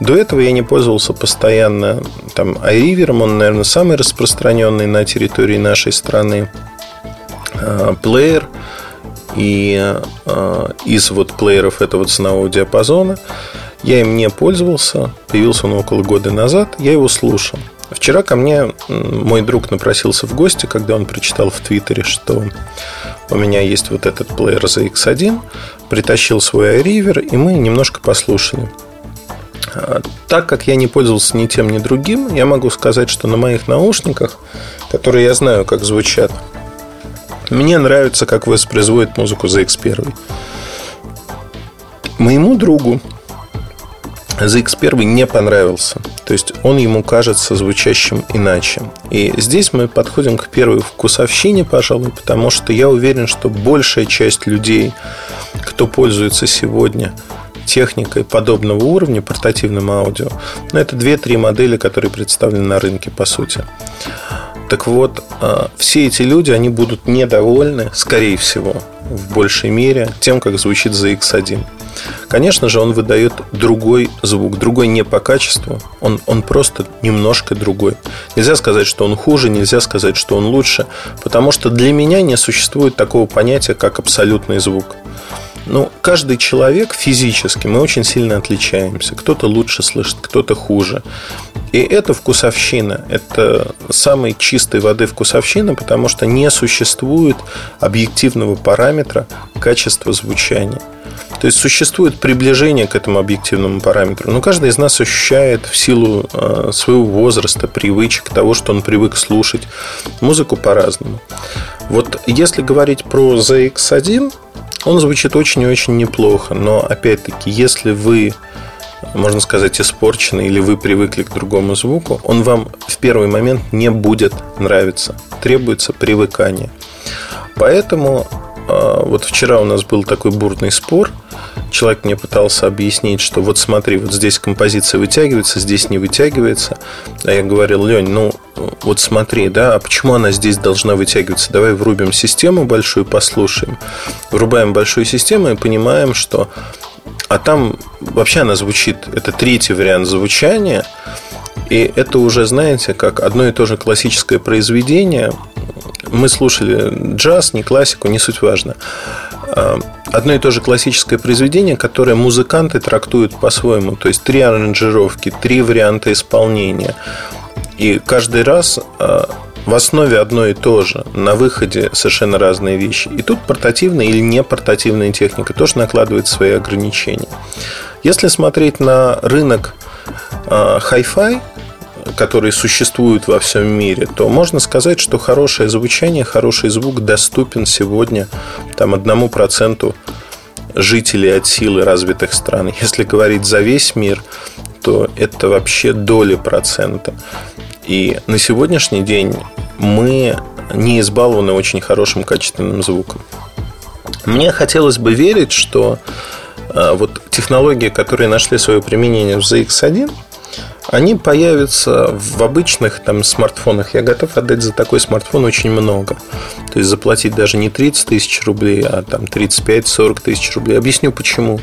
До 0.00 0.16
этого 0.16 0.40
я 0.40 0.52
не 0.52 0.62
пользовался 0.62 1.12
постоянно 1.12 2.02
там 2.34 2.52
iRiver, 2.52 3.10
он, 3.22 3.38
наверное, 3.38 3.64
самый 3.64 3.96
распространенный 3.96 4.86
на 4.86 5.04
территории 5.04 5.58
нашей 5.58 5.92
страны 5.92 6.50
а, 7.54 7.94
плеер. 7.94 8.48
И 9.36 9.78
а, 10.26 10.72
из 10.84 11.10
вот 11.10 11.32
плееров 11.34 11.82
этого 11.82 12.04
ценового 12.04 12.48
диапазона 12.48 13.16
я 13.82 14.00
им 14.00 14.16
не 14.16 14.28
пользовался. 14.28 15.10
Появился 15.28 15.66
он 15.66 15.74
около 15.74 16.02
года 16.02 16.30
назад. 16.30 16.76
Я 16.78 16.92
его 16.92 17.08
слушал. 17.08 17.58
Вчера 17.90 18.22
ко 18.22 18.36
мне 18.36 18.72
мой 18.88 19.42
друг 19.42 19.70
напросился 19.70 20.26
в 20.26 20.34
гости, 20.34 20.66
когда 20.66 20.94
он 20.94 21.06
прочитал 21.06 21.50
в 21.50 21.60
Твиттере, 21.60 22.04
что 22.04 22.44
у 23.30 23.34
меня 23.36 23.60
есть 23.60 23.90
вот 23.90 24.06
этот 24.06 24.28
плеер 24.28 24.64
ZX1, 24.64 25.40
притащил 25.88 26.40
свой 26.40 26.80
iRiver, 26.80 27.20
и 27.20 27.36
мы 27.36 27.54
немножко 27.54 28.00
послушали. 28.00 28.70
А, 29.74 30.00
так 30.28 30.48
как 30.48 30.66
я 30.66 30.76
не 30.76 30.86
пользовался 30.86 31.36
ни 31.36 31.46
тем, 31.46 31.68
ни 31.70 31.78
другим, 31.78 32.34
я 32.34 32.46
могу 32.46 32.70
сказать, 32.70 33.10
что 33.10 33.28
на 33.28 33.36
моих 33.36 33.68
наушниках, 33.68 34.38
которые 34.90 35.24
я 35.24 35.34
знаю, 35.34 35.64
как 35.64 35.84
звучат, 35.84 36.32
мне 37.50 37.78
нравится, 37.78 38.26
как 38.26 38.46
воспроизводит 38.46 39.16
музыку 39.16 39.48
ZX1. 39.48 40.14
Моему 42.18 42.56
другу 42.56 43.00
ZX1 44.40 45.04
не 45.04 45.26
понравился. 45.26 46.00
То 46.24 46.32
есть 46.32 46.52
он 46.62 46.78
ему 46.78 47.02
кажется 47.02 47.54
звучащим 47.54 48.24
иначе. 48.32 48.82
И 49.10 49.32
здесь 49.36 49.72
мы 49.72 49.88
подходим 49.88 50.36
к 50.38 50.48
первой 50.48 50.80
вкусовщине, 50.80 51.64
пожалуй, 51.64 52.10
потому 52.10 52.50
что 52.50 52.72
я 52.72 52.88
уверен, 52.88 53.26
что 53.26 53.48
большая 53.48 54.06
часть 54.06 54.46
людей, 54.46 54.92
кто 55.62 55.86
пользуется 55.86 56.46
сегодня 56.46 57.12
техникой 57.66 58.24
подобного 58.24 58.84
уровня, 58.84 59.22
портативным 59.22 59.90
аудио, 59.90 60.28
ну, 60.72 60.80
это 60.80 60.96
2-3 60.96 61.36
модели, 61.38 61.76
которые 61.76 62.10
представлены 62.10 62.66
на 62.66 62.80
рынке, 62.80 63.10
по 63.10 63.24
сути. 63.24 63.64
Так 64.70 64.86
вот, 64.86 65.24
а, 65.40 65.68
все 65.76 66.06
эти 66.06 66.22
люди, 66.22 66.52
они 66.52 66.68
будут 66.68 67.08
недовольны, 67.08 67.90
скорее 67.92 68.36
всего, 68.36 68.76
в 69.02 69.34
большей 69.34 69.68
мере, 69.68 70.08
тем, 70.20 70.38
как 70.38 70.60
звучит 70.60 70.92
ZX1. 70.92 71.58
Конечно 72.28 72.68
же, 72.68 72.78
он 72.78 72.92
выдает 72.92 73.32
другой 73.50 74.08
звук, 74.22 74.58
другой 74.60 74.86
не 74.86 75.02
по 75.02 75.18
качеству, 75.18 75.80
он, 76.00 76.20
он 76.26 76.42
просто 76.42 76.86
немножко 77.02 77.56
другой. 77.56 77.96
Нельзя 78.36 78.54
сказать, 78.54 78.86
что 78.86 79.04
он 79.04 79.16
хуже, 79.16 79.50
нельзя 79.50 79.80
сказать, 79.80 80.16
что 80.16 80.36
он 80.36 80.46
лучше, 80.46 80.86
потому 81.24 81.50
что 81.50 81.68
для 81.68 81.92
меня 81.92 82.22
не 82.22 82.36
существует 82.36 82.94
такого 82.94 83.26
понятия, 83.26 83.74
как 83.74 83.98
абсолютный 83.98 84.60
звук. 84.60 84.94
Ну, 85.70 85.88
каждый 86.02 86.36
человек 86.36 86.94
физически, 86.94 87.68
мы 87.68 87.80
очень 87.80 88.02
сильно 88.02 88.36
отличаемся. 88.36 89.14
Кто-то 89.14 89.46
лучше 89.46 89.84
слышит, 89.84 90.16
кто-то 90.20 90.56
хуже. 90.56 91.04
И 91.70 91.78
это 91.78 92.12
вкусовщина. 92.12 93.04
Это 93.08 93.72
самой 93.88 94.34
чистой 94.36 94.80
воды 94.80 95.06
вкусовщина, 95.06 95.76
потому 95.76 96.08
что 96.08 96.26
не 96.26 96.50
существует 96.50 97.36
объективного 97.78 98.56
параметра 98.56 99.28
качества 99.60 100.12
звучания. 100.12 100.82
То 101.40 101.46
есть 101.46 101.58
существует 101.58 102.18
приближение 102.18 102.88
к 102.88 102.96
этому 102.96 103.20
объективному 103.20 103.80
параметру. 103.80 104.32
Но 104.32 104.40
каждый 104.40 104.70
из 104.70 104.78
нас 104.78 105.00
ощущает 105.00 105.66
в 105.66 105.76
силу 105.76 106.28
э, 106.32 106.70
своего 106.72 107.04
возраста, 107.04 107.68
привычек, 107.68 108.28
того, 108.28 108.54
что 108.54 108.72
он 108.72 108.82
привык 108.82 109.16
слушать 109.16 109.62
музыку 110.20 110.56
по-разному. 110.56 111.20
Вот 111.88 112.20
если 112.26 112.60
говорить 112.60 113.04
про 113.04 113.36
ZX1, 113.36 114.32
он 114.84 115.00
звучит 115.00 115.36
очень 115.36 115.62
и 115.62 115.66
очень 115.66 115.96
неплохо. 115.96 116.54
Но 116.54 116.80
опять-таки, 116.80 117.50
если 117.50 117.92
вы 117.92 118.32
можно 119.14 119.40
сказать, 119.40 119.80
испорчены 119.80 120.46
или 120.46 120.60
вы 120.60 120.76
привыкли 120.76 121.22
к 121.22 121.32
другому 121.32 121.74
звуку, 121.74 122.20
он 122.24 122.42
вам 122.42 122.68
в 122.86 122.98
первый 122.98 123.28
момент 123.28 123.72
не 123.72 123.90
будет 123.90 124.34
нравиться. 124.58 125.16
Требуется 125.40 125.92
привыкание. 125.92 126.70
Поэтому 127.56 128.26
вот 129.04 129.24
вчера 129.24 129.60
у 129.60 129.64
нас 129.64 129.84
был 129.84 130.04
такой 130.04 130.30
бурный 130.30 130.70
спор. 130.70 131.10
Человек 131.70 132.04
мне 132.04 132.16
пытался 132.16 132.66
объяснить, 132.66 133.20
что 133.20 133.40
вот 133.40 133.58
смотри, 133.58 133.96
вот 133.96 134.12
здесь 134.12 134.38
композиция 134.38 134.98
вытягивается, 134.98 135.60
здесь 135.60 135.90
не 135.90 135.98
вытягивается. 135.98 136.78
А 137.24 137.32
я 137.32 137.42
говорил, 137.42 137.86
Лень, 137.86 138.08
ну 138.08 138.32
вот 138.82 139.00
смотри, 139.00 139.48
да, 139.48 139.74
а 139.74 139.78
почему 139.78 140.14
она 140.14 140.32
здесь 140.32 140.58
должна 140.58 140.94
вытягиваться? 140.94 141.52
Давай 141.52 141.74
врубим 141.74 142.12
систему 142.12 142.64
большую, 142.64 143.04
послушаем. 143.04 143.78
Врубаем 144.30 144.72
большую 144.72 145.04
систему 145.04 145.48
и 145.48 145.56
понимаем, 145.56 146.14
что... 146.14 146.48
А 147.28 147.38
там 147.38 147.76
вообще 148.00 148.40
она 148.40 148.56
звучит, 148.56 149.08
это 149.12 149.30
третий 149.30 149.72
вариант 149.72 150.06
звучания, 150.08 150.84
и 151.68 151.90
это 151.94 152.18
уже, 152.18 152.46
знаете, 152.46 152.94
как 152.94 153.20
одно 153.20 153.46
и 153.46 153.52
то 153.52 153.66
же 153.66 153.76
классическое 153.76 154.38
произведение, 154.38 155.32
мы 156.10 156.28
слушали 156.28 157.14
джаз, 157.14 157.52
не 157.52 157.62
классику, 157.62 158.08
не 158.08 158.18
суть 158.18 158.42
важно. 158.42 158.74
э, 159.54 159.78
одно 160.12 160.34
и 160.34 160.38
то 160.38 160.50
же 160.50 160.60
классическое 160.60 161.18
произведение, 161.18 161.76
которое 161.76 162.14
музыканты 162.14 162.80
трактуют 162.80 163.38
по-своему. 163.38 163.96
То 163.96 164.08
есть 164.08 164.22
три 164.22 164.40
аранжировки, 164.40 165.32
три 165.40 165.62
варианта 165.62 166.12
исполнения. 166.12 166.96
И 167.78 168.00
каждый 168.04 168.42
раз 168.42 168.80
э, 168.98 169.24
в 169.66 169.74
основе 169.74 170.18
одно 170.18 170.46
и 170.46 170.54
то 170.54 170.82
же, 170.82 171.04
на 171.14 171.34
выходе 171.34 171.90
совершенно 171.92 172.38
разные 172.38 172.76
вещи. 172.76 173.08
И 173.16 173.22
тут 173.22 173.40
портативная 173.46 174.06
или 174.06 174.20
не 174.20 174.42
портативная 174.42 175.12
техника 175.12 175.54
тоже 175.54 175.78
накладывает 175.78 176.26
свои 176.26 176.52
ограничения. 176.52 177.28
Если 178.02 178.28
смотреть 178.28 178.80
на 178.80 179.20
рынок 179.22 179.74
Hi-Fi, 180.46 181.40
который 182.16 182.52
существует 182.52 183.28
во 183.28 183.38
всем 183.38 183.66
мире, 183.66 184.06
то 184.06 184.28
можно 184.28 184.60
сказать, 184.60 185.00
что 185.00 185.18
хорошее 185.18 185.68
звучание, 185.68 186.24
хороший 186.24 186.70
звук 186.70 187.00
доступен 187.00 187.66
сегодня 187.66 188.28
там, 188.76 188.94
одному 188.94 189.28
проценту 189.28 189.94
жителей 190.74 191.36
от 191.36 191.46
силы 191.46 191.84
развитых 191.84 192.32
стран. 192.34 192.72
Если 192.80 193.04
говорить 193.04 193.44
за 193.44 193.60
весь 193.60 193.96
мир, 193.96 194.22
то 194.82 195.08
это 195.16 195.48
вообще 195.48 195.92
доли 195.92 196.36
процента. 196.36 197.14
И 197.86 198.18
на 198.26 198.38
сегодняшний 198.38 199.02
день 199.02 199.34
мы 199.78 200.38
не 200.72 201.00
избалованы 201.00 201.52
очень 201.52 201.80
хорошим 201.80 202.24
качественным 202.24 202.82
звуком. 202.82 203.20
Мне 204.24 204.52
хотелось 204.52 204.98
бы 204.98 205.12
верить, 205.14 205.52
что 205.52 205.98
э, 206.68 206.92
вот 206.92 207.22
технологии, 207.30 207.88
которые 207.88 208.28
нашли 208.28 208.58
свое 208.58 208.80
применение 208.80 209.36
в 209.36 209.40
ZX1, 209.40 210.10
они 210.88 211.14
появятся 211.14 212.08
в 212.12 212.42
обычных 212.42 213.02
там, 213.02 213.22
смартфонах. 213.22 213.94
Я 213.94 214.02
готов 214.02 214.36
отдать 214.36 214.62
за 214.62 214.72
такой 214.72 215.00
смартфон 215.00 215.44
очень 215.44 215.70
много. 215.70 216.16
То 216.72 216.78
есть 216.78 216.88
заплатить 216.88 217.34
даже 217.34 217.56
не 217.56 217.70
30 217.70 218.08
тысяч 218.08 218.42
рублей, 218.44 218.82
а 218.82 219.02
там 219.02 219.22
35-40 219.24 220.20
тысяч 220.22 220.54
рублей. 220.54 220.78
Объясню 220.78 221.12
почему. 221.12 221.60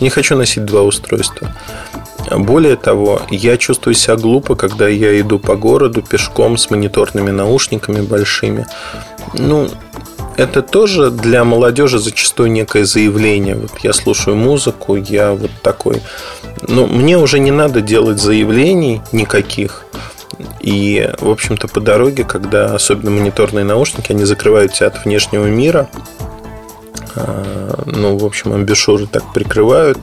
Не 0.00 0.10
хочу 0.10 0.36
носить 0.36 0.64
два 0.64 0.82
устройства. 0.82 1.54
Более 2.30 2.76
того, 2.76 3.22
я 3.30 3.56
чувствую 3.56 3.94
себя 3.94 4.16
глупо, 4.16 4.56
когда 4.56 4.88
я 4.88 5.18
иду 5.20 5.38
по 5.38 5.54
городу 5.54 6.02
пешком 6.02 6.58
с 6.58 6.70
мониторными 6.70 7.30
наушниками 7.30 8.00
большими. 8.00 8.66
Ну, 9.34 9.68
это 10.36 10.62
тоже 10.62 11.10
для 11.10 11.44
молодежи 11.44 11.98
зачастую 11.98 12.50
некое 12.50 12.84
заявление. 12.84 13.56
Вот 13.56 13.72
я 13.82 13.92
слушаю 13.92 14.36
музыку, 14.36 14.96
я 14.96 15.32
вот 15.32 15.50
такой. 15.62 16.02
Но 16.68 16.86
мне 16.86 17.18
уже 17.18 17.38
не 17.38 17.50
надо 17.50 17.80
делать 17.80 18.20
заявлений 18.20 19.00
никаких. 19.12 19.84
И, 20.60 21.10
в 21.18 21.30
общем-то, 21.30 21.68
по 21.68 21.80
дороге, 21.80 22.24
когда 22.24 22.74
особенно 22.74 23.10
мониторные 23.10 23.64
наушники, 23.64 24.12
они 24.12 24.24
закрывают 24.24 24.74
тебя 24.74 24.88
от 24.88 25.04
внешнего 25.04 25.46
мира. 25.46 25.88
А, 27.14 27.82
ну, 27.86 28.18
в 28.18 28.24
общем, 28.24 28.52
амбишуры 28.52 29.06
так 29.06 29.32
прикрывают 29.32 29.98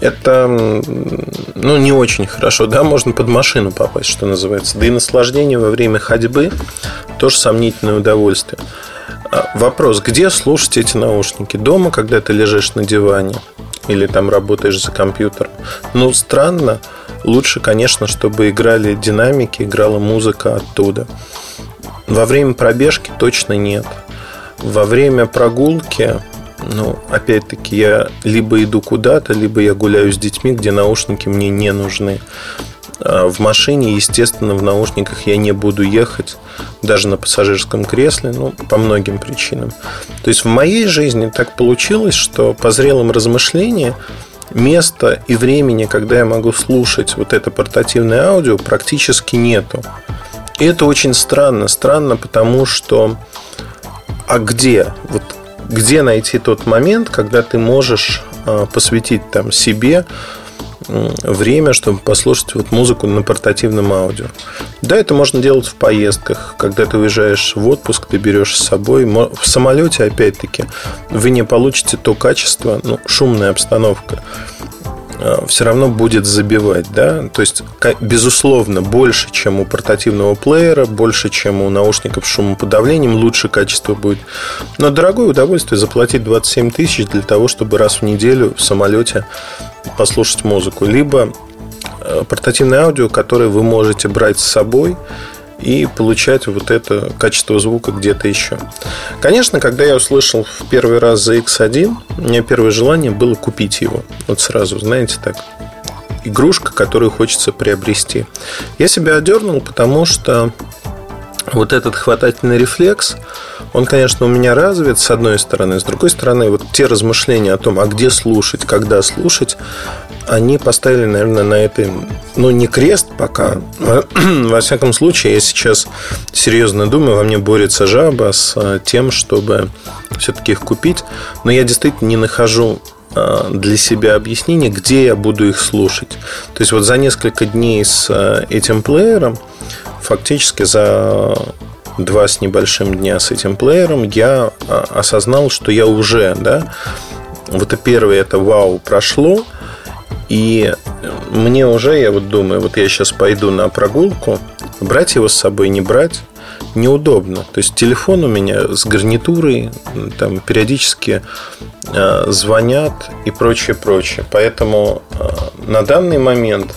это 0.00 0.46
ну, 0.48 1.76
не 1.76 1.92
очень 1.92 2.26
хорошо. 2.26 2.66
Да, 2.66 2.82
можно 2.82 3.12
под 3.12 3.28
машину 3.28 3.70
попасть, 3.70 4.08
что 4.08 4.26
называется. 4.26 4.78
Да 4.78 4.86
и 4.86 4.90
наслаждение 4.90 5.58
во 5.58 5.70
время 5.70 5.98
ходьбы 5.98 6.50
тоже 7.20 7.36
сомнительное 7.36 7.98
удовольствие. 7.98 8.58
А, 9.30 9.50
вопрос, 9.54 10.00
где 10.00 10.30
слушать 10.30 10.78
эти 10.78 10.96
наушники? 10.96 11.58
Дома, 11.58 11.90
когда 11.90 12.22
ты 12.22 12.32
лежишь 12.32 12.74
на 12.74 12.84
диване 12.84 13.36
или 13.88 14.06
там 14.06 14.30
работаешь 14.30 14.82
за 14.82 14.90
компьютером? 14.90 15.52
Ну, 15.92 16.14
странно. 16.14 16.80
Лучше, 17.22 17.60
конечно, 17.60 18.06
чтобы 18.06 18.48
играли 18.48 18.94
динамики, 18.94 19.62
играла 19.62 19.98
музыка 19.98 20.56
оттуда. 20.56 21.06
Во 22.06 22.24
время 22.24 22.54
пробежки 22.54 23.12
точно 23.18 23.52
нет. 23.52 23.84
Во 24.58 24.84
время 24.84 25.26
прогулки 25.26 26.16
ну, 26.74 26.98
опять-таки, 27.08 27.76
я 27.76 28.08
либо 28.24 28.62
иду 28.62 28.80
куда-то, 28.80 29.32
либо 29.32 29.60
я 29.60 29.74
гуляю 29.74 30.12
с 30.12 30.18
детьми, 30.18 30.52
где 30.52 30.72
наушники 30.72 31.28
мне 31.28 31.48
не 31.48 31.72
нужны. 31.72 32.20
А 33.00 33.28
в 33.28 33.38
машине, 33.38 33.94
естественно, 33.94 34.54
в 34.54 34.62
наушниках 34.62 35.26
я 35.26 35.36
не 35.36 35.52
буду 35.52 35.82
ехать, 35.82 36.36
даже 36.82 37.08
на 37.08 37.16
пассажирском 37.16 37.84
кресле, 37.84 38.32
ну, 38.32 38.52
по 38.68 38.76
многим 38.76 39.18
причинам. 39.18 39.72
То 40.22 40.28
есть 40.28 40.44
в 40.44 40.48
моей 40.48 40.86
жизни 40.86 41.30
так 41.34 41.56
получилось, 41.56 42.14
что 42.14 42.54
по 42.54 42.70
зрелым 42.70 43.10
размышлениям 43.10 43.94
места 44.52 45.22
и 45.28 45.36
времени, 45.36 45.86
когда 45.86 46.18
я 46.18 46.24
могу 46.24 46.52
слушать 46.52 47.16
вот 47.16 47.32
это 47.32 47.50
портативное 47.50 48.26
аудио, 48.26 48.56
практически 48.56 49.36
нету. 49.36 49.82
И 50.58 50.64
это 50.64 50.84
очень 50.84 51.14
странно. 51.14 51.68
Странно, 51.68 52.16
потому 52.16 52.66
что 52.66 53.16
а 54.30 54.38
где? 54.38 54.92
Вот 55.08 55.22
где 55.68 56.02
найти 56.02 56.38
тот 56.38 56.66
момент, 56.66 57.10
когда 57.10 57.42
ты 57.42 57.58
можешь 57.58 58.22
а, 58.46 58.66
посвятить 58.66 59.30
там 59.30 59.52
себе 59.52 60.04
время, 61.22 61.72
чтобы 61.72 61.98
послушать 61.98 62.54
вот 62.54 62.72
музыку 62.72 63.06
на 63.06 63.22
портативном 63.22 63.92
аудио. 63.92 64.26
Да, 64.82 64.96
это 64.96 65.14
можно 65.14 65.40
делать 65.40 65.66
в 65.66 65.74
поездках, 65.74 66.54
когда 66.58 66.86
ты 66.86 66.98
уезжаешь 66.98 67.54
в 67.56 67.68
отпуск, 67.68 68.06
ты 68.06 68.18
берешь 68.18 68.56
с 68.56 68.64
собой. 68.64 69.04
В 69.04 69.46
самолете, 69.46 70.04
опять-таки, 70.04 70.64
вы 71.10 71.30
не 71.30 71.44
получите 71.44 71.96
то 71.96 72.14
качество, 72.14 72.80
ну, 72.82 72.98
шумная 73.06 73.50
обстановка, 73.50 74.22
все 75.46 75.64
равно 75.64 75.88
будет 75.88 76.26
забивать, 76.26 76.86
да, 76.94 77.28
то 77.28 77.40
есть, 77.40 77.62
безусловно, 78.00 78.82
больше, 78.82 79.28
чем 79.30 79.60
у 79.60 79.64
портативного 79.64 80.34
плеера, 80.34 80.86
больше, 80.86 81.28
чем 81.28 81.62
у 81.62 81.70
наушников 81.70 82.26
с 82.26 82.28
шумоподавлением, 82.28 83.14
лучше 83.14 83.48
качество 83.48 83.94
будет. 83.94 84.18
Но 84.78 84.90
дорогое 84.90 85.26
удовольствие 85.26 85.78
заплатить 85.78 86.24
27 86.24 86.70
тысяч 86.70 87.06
для 87.06 87.22
того, 87.22 87.48
чтобы 87.48 87.78
раз 87.78 87.96
в 87.96 88.02
неделю 88.02 88.54
в 88.56 88.62
самолете 88.62 89.26
послушать 89.96 90.44
музыку. 90.44 90.86
Либо 90.86 91.32
э, 92.00 92.22
портативное 92.28 92.84
аудио, 92.84 93.08
которое 93.08 93.48
вы 93.48 93.62
можете 93.62 94.08
брать 94.08 94.38
с 94.38 94.44
собой 94.44 94.96
и 95.62 95.86
получать 95.86 96.46
вот 96.46 96.70
это 96.70 97.12
качество 97.18 97.58
звука 97.58 97.92
где-то 97.92 98.28
еще. 98.28 98.58
Конечно, 99.20 99.60
когда 99.60 99.84
я 99.84 99.96
услышал 99.96 100.44
в 100.44 100.68
первый 100.68 100.98
раз 100.98 101.20
за 101.20 101.36
X1, 101.36 101.94
у 102.18 102.22
меня 102.22 102.42
первое 102.42 102.70
желание 102.70 103.10
было 103.10 103.34
купить 103.34 103.80
его. 103.80 104.02
Вот 104.26 104.40
сразу, 104.40 104.78
знаете, 104.78 105.16
так. 105.22 105.36
Игрушка, 106.24 106.72
которую 106.72 107.10
хочется 107.10 107.50
приобрести. 107.50 108.26
Я 108.78 108.88
себя 108.88 109.16
одернул, 109.16 109.60
потому 109.60 110.04
что 110.04 110.52
вот 111.52 111.72
этот 111.72 111.96
хватательный 111.96 112.58
рефлекс, 112.58 113.16
он, 113.72 113.86
конечно, 113.86 114.26
у 114.26 114.28
меня 114.28 114.54
развит, 114.54 114.98
с 114.98 115.10
одной 115.10 115.38
стороны. 115.38 115.80
С 115.80 115.84
другой 115.84 116.10
стороны, 116.10 116.50
вот 116.50 116.62
те 116.72 116.86
размышления 116.86 117.52
о 117.52 117.58
том, 117.58 117.78
а 117.78 117.86
где 117.86 118.10
слушать, 118.10 118.64
когда 118.64 119.02
слушать, 119.02 119.56
они 120.28 120.58
поставили, 120.58 121.06
наверное, 121.06 121.42
на 121.42 121.54
этой, 121.54 121.90
ну, 122.36 122.50
не 122.50 122.66
крест 122.66 123.08
пока. 123.18 123.60
Во 123.78 124.60
всяком 124.60 124.92
случае, 124.92 125.34
я 125.34 125.40
сейчас 125.40 125.86
серьезно 126.32 126.86
думаю, 126.86 127.16
во 127.16 127.24
мне 127.24 127.38
борется 127.38 127.86
жаба 127.86 128.32
с 128.32 128.54
э, 128.56 128.78
тем, 128.84 129.10
чтобы 129.10 129.70
все-таки 130.18 130.52
их 130.52 130.60
купить. 130.60 131.04
Но 131.44 131.50
я 131.50 131.64
действительно 131.64 132.08
не 132.08 132.16
нахожу 132.16 132.80
э, 133.14 133.50
для 133.50 133.76
себя 133.76 134.14
объяснение, 134.14 134.70
где 134.70 135.06
я 135.06 135.16
буду 135.16 135.48
их 135.48 135.60
слушать. 135.60 136.10
То 136.54 136.60
есть 136.60 136.72
вот 136.72 136.82
за 136.82 136.96
несколько 136.96 137.46
дней 137.46 137.84
с 137.84 138.06
э, 138.08 138.46
этим 138.50 138.82
плеером, 138.82 139.36
фактически 140.10 140.64
за 140.64 141.36
два 141.96 142.26
с 142.26 142.40
небольшим 142.40 142.96
дня 142.96 143.20
с 143.20 143.30
этим 143.30 143.54
плеером, 143.54 144.02
я 144.02 144.50
осознал, 144.68 145.50
что 145.50 145.70
я 145.70 145.86
уже, 145.86 146.34
да, 146.34 146.74
вот 147.46 147.62
это 147.62 147.76
первое, 147.76 148.20
это 148.20 148.38
вау 148.38 148.80
прошло, 148.80 149.44
и 150.28 150.74
мне 151.30 151.64
уже, 151.64 151.96
я 152.00 152.10
вот 152.10 152.28
думаю, 152.28 152.60
вот 152.60 152.76
я 152.76 152.88
сейчас 152.88 153.12
пойду 153.12 153.52
на 153.52 153.68
прогулку, 153.68 154.40
брать 154.80 155.14
его 155.14 155.28
с 155.28 155.34
собой, 155.34 155.68
не 155.68 155.80
брать, 155.80 156.22
неудобно. 156.74 157.44
То 157.52 157.58
есть 157.58 157.76
телефон 157.76 158.24
у 158.24 158.28
меня 158.28 158.74
с 158.74 158.84
гарнитурой, 158.86 159.70
там 160.18 160.40
периодически 160.40 161.22
э, 161.94 162.24
звонят 162.32 163.10
и 163.26 163.30
прочее, 163.30 163.76
прочее. 163.76 164.26
Поэтому 164.28 165.02
э, 165.12 165.28
на 165.68 165.82
данный 165.82 166.18
момент, 166.18 166.74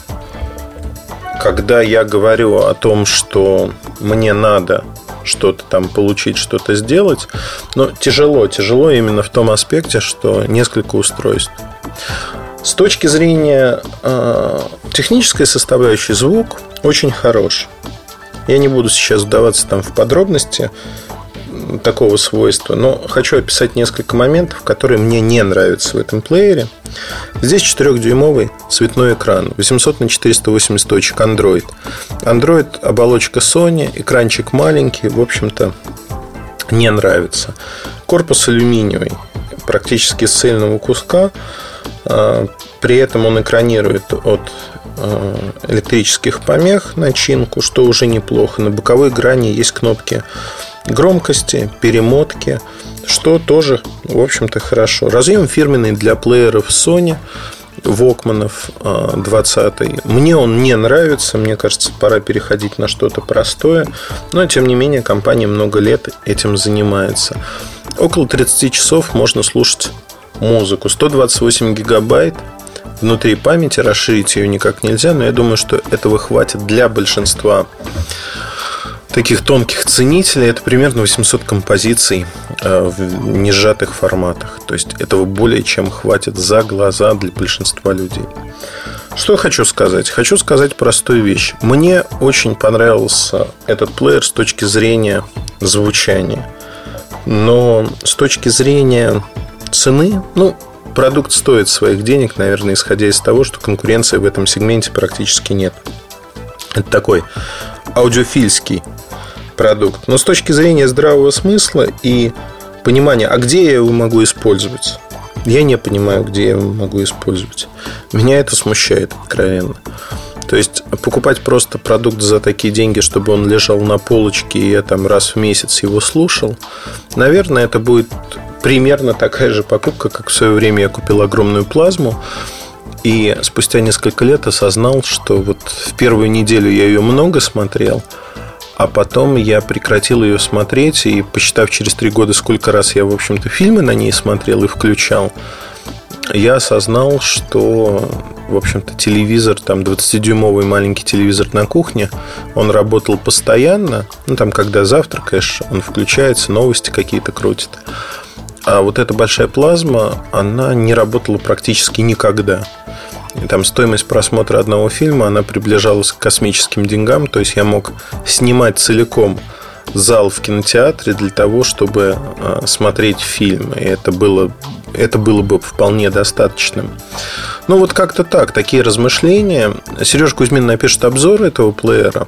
когда 1.43 1.81
я 1.81 2.05
говорю 2.05 2.59
о 2.59 2.73
том, 2.73 3.05
что 3.05 3.73
мне 3.99 4.31
надо 4.31 4.85
что-то 5.25 5.65
там 5.65 5.89
получить, 5.89 6.37
что-то 6.37 6.73
сделать, 6.73 7.27
но 7.75 7.91
тяжело, 7.91 8.47
тяжело 8.47 8.89
именно 8.91 9.23
в 9.23 9.29
том 9.29 9.51
аспекте, 9.51 9.99
что 9.99 10.45
несколько 10.45 10.95
устройств. 10.95 11.51
С 12.63 12.73
точки 12.75 13.07
зрения 13.07 13.81
э, 14.03 14.59
технической 14.93 15.45
составляющей 15.45 16.13
звук 16.13 16.61
очень 16.81 17.11
хорош. 17.11 17.67
Я 18.47 18.57
не 18.57 18.69
буду 18.69 18.87
сейчас 18.87 19.23
вдаваться 19.23 19.67
там 19.67 19.83
в 19.83 19.93
подробности 19.93 20.71
такого 21.83 22.17
свойства, 22.17 22.75
но 22.75 23.01
хочу 23.07 23.37
описать 23.37 23.75
несколько 23.75 24.15
моментов, 24.15 24.61
которые 24.63 24.99
мне 24.99 25.21
не 25.21 25.41
нравятся 25.43 25.97
в 25.97 25.99
этом 25.99 26.21
плеере. 26.21 26.67
Здесь 27.41 27.63
4-дюймовый 27.63 28.51
цветной 28.69 29.13
экран, 29.13 29.53
800 29.57 29.99
на 29.99 30.09
480 30.09 30.87
точек 30.87 31.21
Android. 31.21 31.65
Android 32.21 32.79
оболочка 32.81 33.39
Sony, 33.39 33.89
экранчик 33.93 34.53
маленький, 34.53 35.07
в 35.07 35.19
общем-то, 35.19 35.73
не 36.71 36.89
нравится. 36.89 37.53
Корпус 38.05 38.47
алюминиевый, 38.47 39.11
практически 39.65 40.25
с 40.25 40.33
цельного 40.33 40.77
куска. 40.77 41.31
А, 42.05 42.47
при 42.81 42.97
этом 42.97 43.25
он 43.25 43.41
экранирует 43.41 44.13
от 44.13 44.41
а, 44.97 45.51
электрических 45.67 46.41
помех 46.41 46.97
начинку, 46.97 47.61
что 47.61 47.85
уже 47.85 48.07
неплохо. 48.07 48.61
На 48.61 48.69
боковой 48.69 49.09
грани 49.09 49.47
есть 49.47 49.71
кнопки 49.71 50.23
громкости, 50.85 51.69
перемотки, 51.81 52.59
что 53.05 53.39
тоже, 53.39 53.81
в 54.03 54.19
общем-то, 54.19 54.59
хорошо. 54.59 55.09
Разъем 55.09 55.47
фирменный 55.47 55.91
для 55.91 56.15
плееров 56.15 56.69
Sony– 56.69 57.17
Вокманов 57.83 58.69
20 58.81 60.05
Мне 60.05 60.37
он 60.37 60.63
не 60.63 60.75
нравится, 60.75 61.37
мне 61.37 61.55
кажется, 61.55 61.91
пора 61.99 62.19
переходить 62.19 62.77
на 62.77 62.87
что-то 62.87 63.21
простое, 63.21 63.87
но 64.31 64.45
тем 64.45 64.65
не 64.65 64.75
менее 64.75 65.01
компания 65.01 65.47
много 65.47 65.79
лет 65.79 66.09
этим 66.25 66.55
занимается. 66.57 67.37
Около 67.97 68.27
30 68.27 68.73
часов 68.73 69.13
можно 69.13 69.43
слушать 69.43 69.91
музыку. 70.39 70.89
128 70.89 71.73
гигабайт 71.73 72.35
внутри 73.01 73.35
памяти, 73.35 73.81
расширить 73.81 74.35
ее 74.35 74.47
никак 74.47 74.83
нельзя, 74.83 75.13
но 75.13 75.25
я 75.25 75.31
думаю, 75.31 75.57
что 75.57 75.81
этого 75.91 76.17
хватит 76.17 76.65
для 76.65 76.87
большинства 76.89 77.65
таких 79.13 79.41
тонких 79.41 79.85
ценителей 79.85 80.49
это 80.49 80.61
примерно 80.61 81.01
800 81.01 81.43
композиций 81.43 82.25
э, 82.61 82.83
в 82.83 83.27
несжатых 83.27 83.93
форматах. 83.93 84.59
То 84.65 84.73
есть 84.73 84.95
этого 84.99 85.25
более 85.25 85.63
чем 85.63 85.89
хватит 85.89 86.37
за 86.37 86.63
глаза 86.63 87.13
для 87.13 87.31
большинства 87.31 87.93
людей. 87.93 88.25
Что 89.15 89.37
хочу 89.37 89.63
сказать? 89.65 90.09
Хочу 90.09 90.35
сказать 90.37 90.75
простую 90.75 91.23
вещь. 91.23 91.53
Мне 91.61 92.01
очень 92.19 92.55
понравился 92.55 93.47
этот 93.67 93.93
плеер 93.93 94.25
с 94.25 94.31
точки 94.31 94.65
зрения 94.65 95.23
звучания. 95.59 96.49
Но 97.27 97.87
с 98.03 98.15
точки 98.15 98.49
зрения 98.49 99.23
цены, 99.71 100.23
ну, 100.33 100.57
продукт 100.95 101.31
стоит 101.31 101.69
своих 101.69 102.03
денег, 102.03 102.37
наверное, 102.37 102.73
исходя 102.73 103.07
из 103.07 103.19
того, 103.19 103.43
что 103.43 103.59
конкуренции 103.59 104.17
в 104.17 104.25
этом 104.25 104.47
сегменте 104.47 104.89
практически 104.91 105.53
нет. 105.53 105.73
Это 106.73 106.89
такой 106.89 107.23
аудиофильский 107.95 108.83
продукт. 109.55 110.07
Но 110.07 110.17
с 110.17 110.23
точки 110.23 110.51
зрения 110.51 110.87
здравого 110.87 111.31
смысла 111.31 111.87
и 112.01 112.31
понимания, 112.83 113.27
а 113.27 113.37
где 113.37 113.65
я 113.65 113.73
его 113.73 113.91
могу 113.91 114.23
использовать? 114.23 114.99
Я 115.45 115.63
не 115.63 115.77
понимаю, 115.77 116.23
где 116.23 116.43
я 116.43 116.49
его 116.51 116.73
могу 116.73 117.03
использовать. 117.03 117.67
Меня 118.13 118.39
это 118.39 118.55
смущает 118.55 119.13
откровенно. 119.23 119.75
То 120.47 120.57
есть 120.57 120.83
покупать 121.01 121.41
просто 121.41 121.77
продукт 121.77 122.21
за 122.21 122.39
такие 122.39 122.73
деньги, 122.73 122.99
чтобы 122.99 123.33
он 123.33 123.49
лежал 123.49 123.79
на 123.81 123.97
полочке 123.97 124.59
и 124.59 124.71
я 124.71 124.81
там 124.81 125.07
раз 125.07 125.35
в 125.35 125.35
месяц 125.37 125.81
его 125.81 125.99
слушал, 125.99 126.55
наверное, 127.15 127.65
это 127.65 127.79
будет 127.79 128.09
примерно 128.61 129.13
такая 129.13 129.51
же 129.51 129.63
покупка, 129.63 130.09
как 130.09 130.29
в 130.29 130.33
свое 130.33 130.53
время 130.53 130.83
я 130.83 130.89
купил 130.89 131.21
огромную 131.21 131.65
плазму. 131.65 132.21
И 133.03 133.35
спустя 133.41 133.81
несколько 133.81 134.23
лет 134.23 134.47
осознал, 134.47 135.03
что 135.03 135.37
вот 135.37 135.59
в 135.61 135.93
первую 135.95 136.31
неделю 136.31 136.71
я 136.71 136.85
ее 136.85 137.01
много 137.01 137.41
смотрел, 137.41 138.01
а 138.77 138.87
потом 138.87 139.35
я 139.35 139.61
прекратил 139.61 140.23
ее 140.23 140.39
смотреть, 140.39 141.05
и 141.05 141.21
посчитав 141.21 141.69
через 141.69 141.93
три 141.93 142.09
года, 142.09 142.33
сколько 142.33 142.71
раз 142.71 142.95
я, 142.95 143.05
в 143.05 143.13
общем-то, 143.13 143.49
фильмы 143.49 143.81
на 143.81 143.91
ней 143.91 144.11
смотрел 144.11 144.63
и 144.63 144.67
включал, 144.67 145.31
я 146.31 146.55
осознал, 146.55 147.19
что, 147.19 148.09
в 148.47 148.55
общем-то, 148.55 148.95
телевизор, 148.95 149.59
там 149.59 149.81
20-дюймовый 149.81 150.65
маленький 150.65 151.03
телевизор 151.03 151.53
на 151.53 151.65
кухне, 151.65 152.09
он 152.55 152.71
работал 152.71 153.17
постоянно. 153.17 154.05
Ну, 154.27 154.35
там, 154.35 154.51
когда 154.51 154.85
завтракаешь, 154.85 155.61
он 155.69 155.81
включается, 155.81 156.51
новости 156.51 156.89
какие-то 156.89 157.33
крутит. 157.33 157.69
А 158.65 158.81
вот 158.81 158.97
эта 158.97 159.13
большая 159.13 159.47
плазма, 159.47 160.25
она 160.31 160.73
не 160.73 160.93
работала 160.93 161.37
практически 161.37 162.01
никогда. 162.01 162.63
И 163.35 163.47
там 163.47 163.65
стоимость 163.65 164.07
просмотра 164.07 164.59
одного 164.59 164.89
фильма, 164.89 165.27
она 165.27 165.43
приближалась 165.43 166.11
к 166.11 166.17
космическим 166.17 166.85
деньгам. 166.85 167.27
То 167.27 167.39
есть 167.39 167.55
я 167.55 167.63
мог 167.63 167.93
снимать 168.25 168.79
целиком 168.79 169.39
зал 169.93 170.29
в 170.29 170.39
кинотеатре 170.39 171.13
для 171.13 171.29
того, 171.29 171.63
чтобы 171.63 172.17
а, 172.39 172.65
смотреть 172.65 173.19
фильм. 173.19 173.73
И 173.73 173.83
это 173.83 174.11
было, 174.11 174.51
это 174.93 175.17
было 175.17 175.41
бы 175.41 175.59
вполне 175.59 176.09
достаточным. 176.09 176.91
Ну, 177.67 177.77
вот 177.77 177.93
как-то 177.93 178.23
так, 178.23 178.51
такие 178.51 178.81
размышления. 178.81 179.73
Сереж 180.03 180.33
Кузьмин 180.33 180.65
напишет 180.65 181.03
обзор 181.03 181.43
этого 181.43 181.71
плеера. 181.71 182.27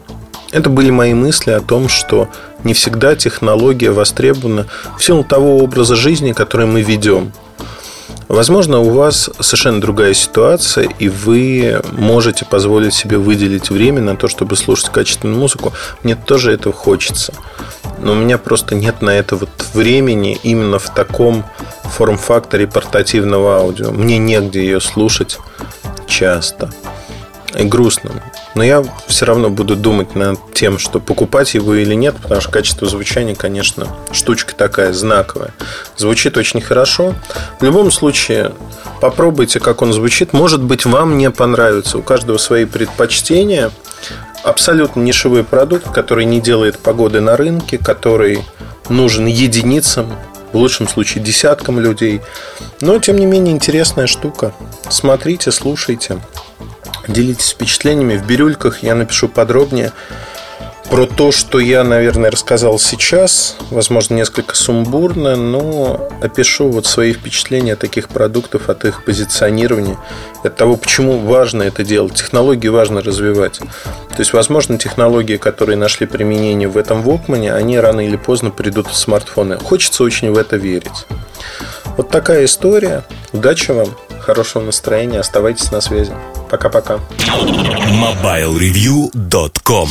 Это 0.55 0.69
были 0.69 0.89
мои 0.89 1.13
мысли 1.13 1.51
о 1.51 1.59
том, 1.59 1.89
что 1.89 2.29
не 2.63 2.73
всегда 2.73 3.17
технология 3.17 3.91
востребована 3.91 4.67
в 4.97 5.03
силу 5.03 5.25
того 5.25 5.57
образа 5.57 5.97
жизни, 5.97 6.31
который 6.31 6.65
мы 6.65 6.81
ведем. 6.81 7.33
Возможно, 8.29 8.79
у 8.79 8.89
вас 8.89 9.29
совершенно 9.41 9.81
другая 9.81 10.13
ситуация, 10.13 10.87
и 10.97 11.09
вы 11.09 11.81
можете 11.91 12.45
позволить 12.45 12.93
себе 12.93 13.17
выделить 13.17 13.69
время 13.69 14.01
на 14.01 14.15
то, 14.15 14.29
чтобы 14.29 14.55
слушать 14.55 14.93
качественную 14.93 15.37
музыку. 15.37 15.73
Мне 16.03 16.15
тоже 16.15 16.53
этого 16.53 16.73
хочется. 16.73 17.33
Но 17.99 18.13
у 18.13 18.15
меня 18.15 18.37
просто 18.37 18.75
нет 18.75 19.01
на 19.01 19.09
это 19.09 19.35
вот 19.35 19.49
времени 19.73 20.39
именно 20.41 20.79
в 20.79 20.89
таком 20.89 21.43
форм-факторе 21.83 22.65
портативного 22.65 23.57
аудио. 23.57 23.91
Мне 23.91 24.19
негде 24.19 24.61
ее 24.61 24.79
слушать 24.79 25.37
часто. 26.07 26.71
И 27.57 27.63
грустно. 27.63 28.11
Но 28.53 28.63
я 28.63 28.83
все 29.07 29.25
равно 29.25 29.49
буду 29.49 29.75
думать 29.75 30.15
над 30.15 30.53
тем, 30.53 30.77
что 30.77 30.99
покупать 30.99 31.53
его 31.53 31.75
или 31.75 31.93
нет, 31.93 32.15
потому 32.21 32.41
что 32.41 32.51
качество 32.51 32.87
звучания, 32.87 33.35
конечно, 33.35 33.87
штучка 34.11 34.55
такая 34.55 34.91
знаковая. 34.91 35.53
Звучит 35.95 36.35
очень 36.37 36.61
хорошо. 36.61 37.15
В 37.59 37.63
любом 37.63 37.91
случае, 37.91 38.51
попробуйте, 38.99 39.59
как 39.59 39.81
он 39.81 39.93
звучит. 39.93 40.33
Может 40.33 40.61
быть, 40.61 40.85
вам 40.85 41.17
не 41.17 41.31
понравится. 41.31 41.97
У 41.97 42.01
каждого 42.01 42.37
свои 42.37 42.65
предпочтения. 42.65 43.71
Абсолютно 44.43 45.01
нишевой 45.01 45.43
продукт, 45.43 45.89
который 45.91 46.25
не 46.25 46.39
делает 46.39 46.77
погоды 46.77 47.21
на 47.21 47.37
рынке, 47.37 47.77
который 47.77 48.43
нужен 48.89 49.25
единицам, 49.25 50.13
в 50.51 50.57
лучшем 50.57 50.87
случае 50.87 51.23
десяткам 51.23 51.79
людей. 51.79 52.21
Но, 52.79 52.99
тем 52.99 53.17
не 53.17 53.25
менее, 53.25 53.53
интересная 53.53 54.07
штука. 54.07 54.53
Смотрите, 54.89 55.51
слушайте. 55.51 56.21
Делитесь 57.07 57.49
впечатлениями. 57.49 58.17
В 58.17 58.25
бирюльках 58.25 58.83
я 58.83 58.95
напишу 58.95 59.27
подробнее 59.27 59.91
про 60.89 61.07
то, 61.07 61.31
что 61.31 61.59
я, 61.59 61.83
наверное, 61.83 62.31
рассказал 62.31 62.77
сейчас. 62.79 63.55
Возможно, 63.71 64.15
несколько 64.15 64.55
сумбурно, 64.55 65.35
но 65.35 66.07
опишу 66.21 66.69
вот 66.69 66.85
свои 66.85 67.13
впечатления 67.13 67.73
от 67.73 67.79
таких 67.79 68.09
продуктов, 68.09 68.69
от 68.69 68.85
их 68.85 69.03
позиционирования, 69.03 69.97
от 70.43 70.55
того, 70.55 70.77
почему 70.77 71.19
важно 71.19 71.63
это 71.63 71.83
делать. 71.83 72.13
Технологии 72.13 72.67
важно 72.67 73.01
развивать. 73.01 73.59
То 73.59 74.19
есть, 74.19 74.33
возможно, 74.33 74.77
технологии, 74.77 75.37
которые 75.37 75.75
нашли 75.75 76.05
применение 76.05 76.67
в 76.67 76.77
этом 76.77 77.01
Walkman, 77.01 77.51
они 77.51 77.79
рано 77.79 78.05
или 78.05 78.15
поздно 78.15 78.51
придут 78.51 78.87
в 78.87 78.95
смартфоны. 78.95 79.57
Хочется 79.57 80.03
очень 80.03 80.31
в 80.31 80.37
это 80.37 80.55
верить. 80.55 81.07
Вот 81.97 82.09
такая 82.09 82.45
история. 82.45 83.03
Удачи 83.31 83.71
вам, 83.71 83.89
хорошего 84.19 84.63
настроения, 84.63 85.19
оставайтесь 85.19 85.71
на 85.71 85.81
связи. 85.81 86.13
Пока-пока. 86.49 86.99
MobileReview.com 88.01 89.89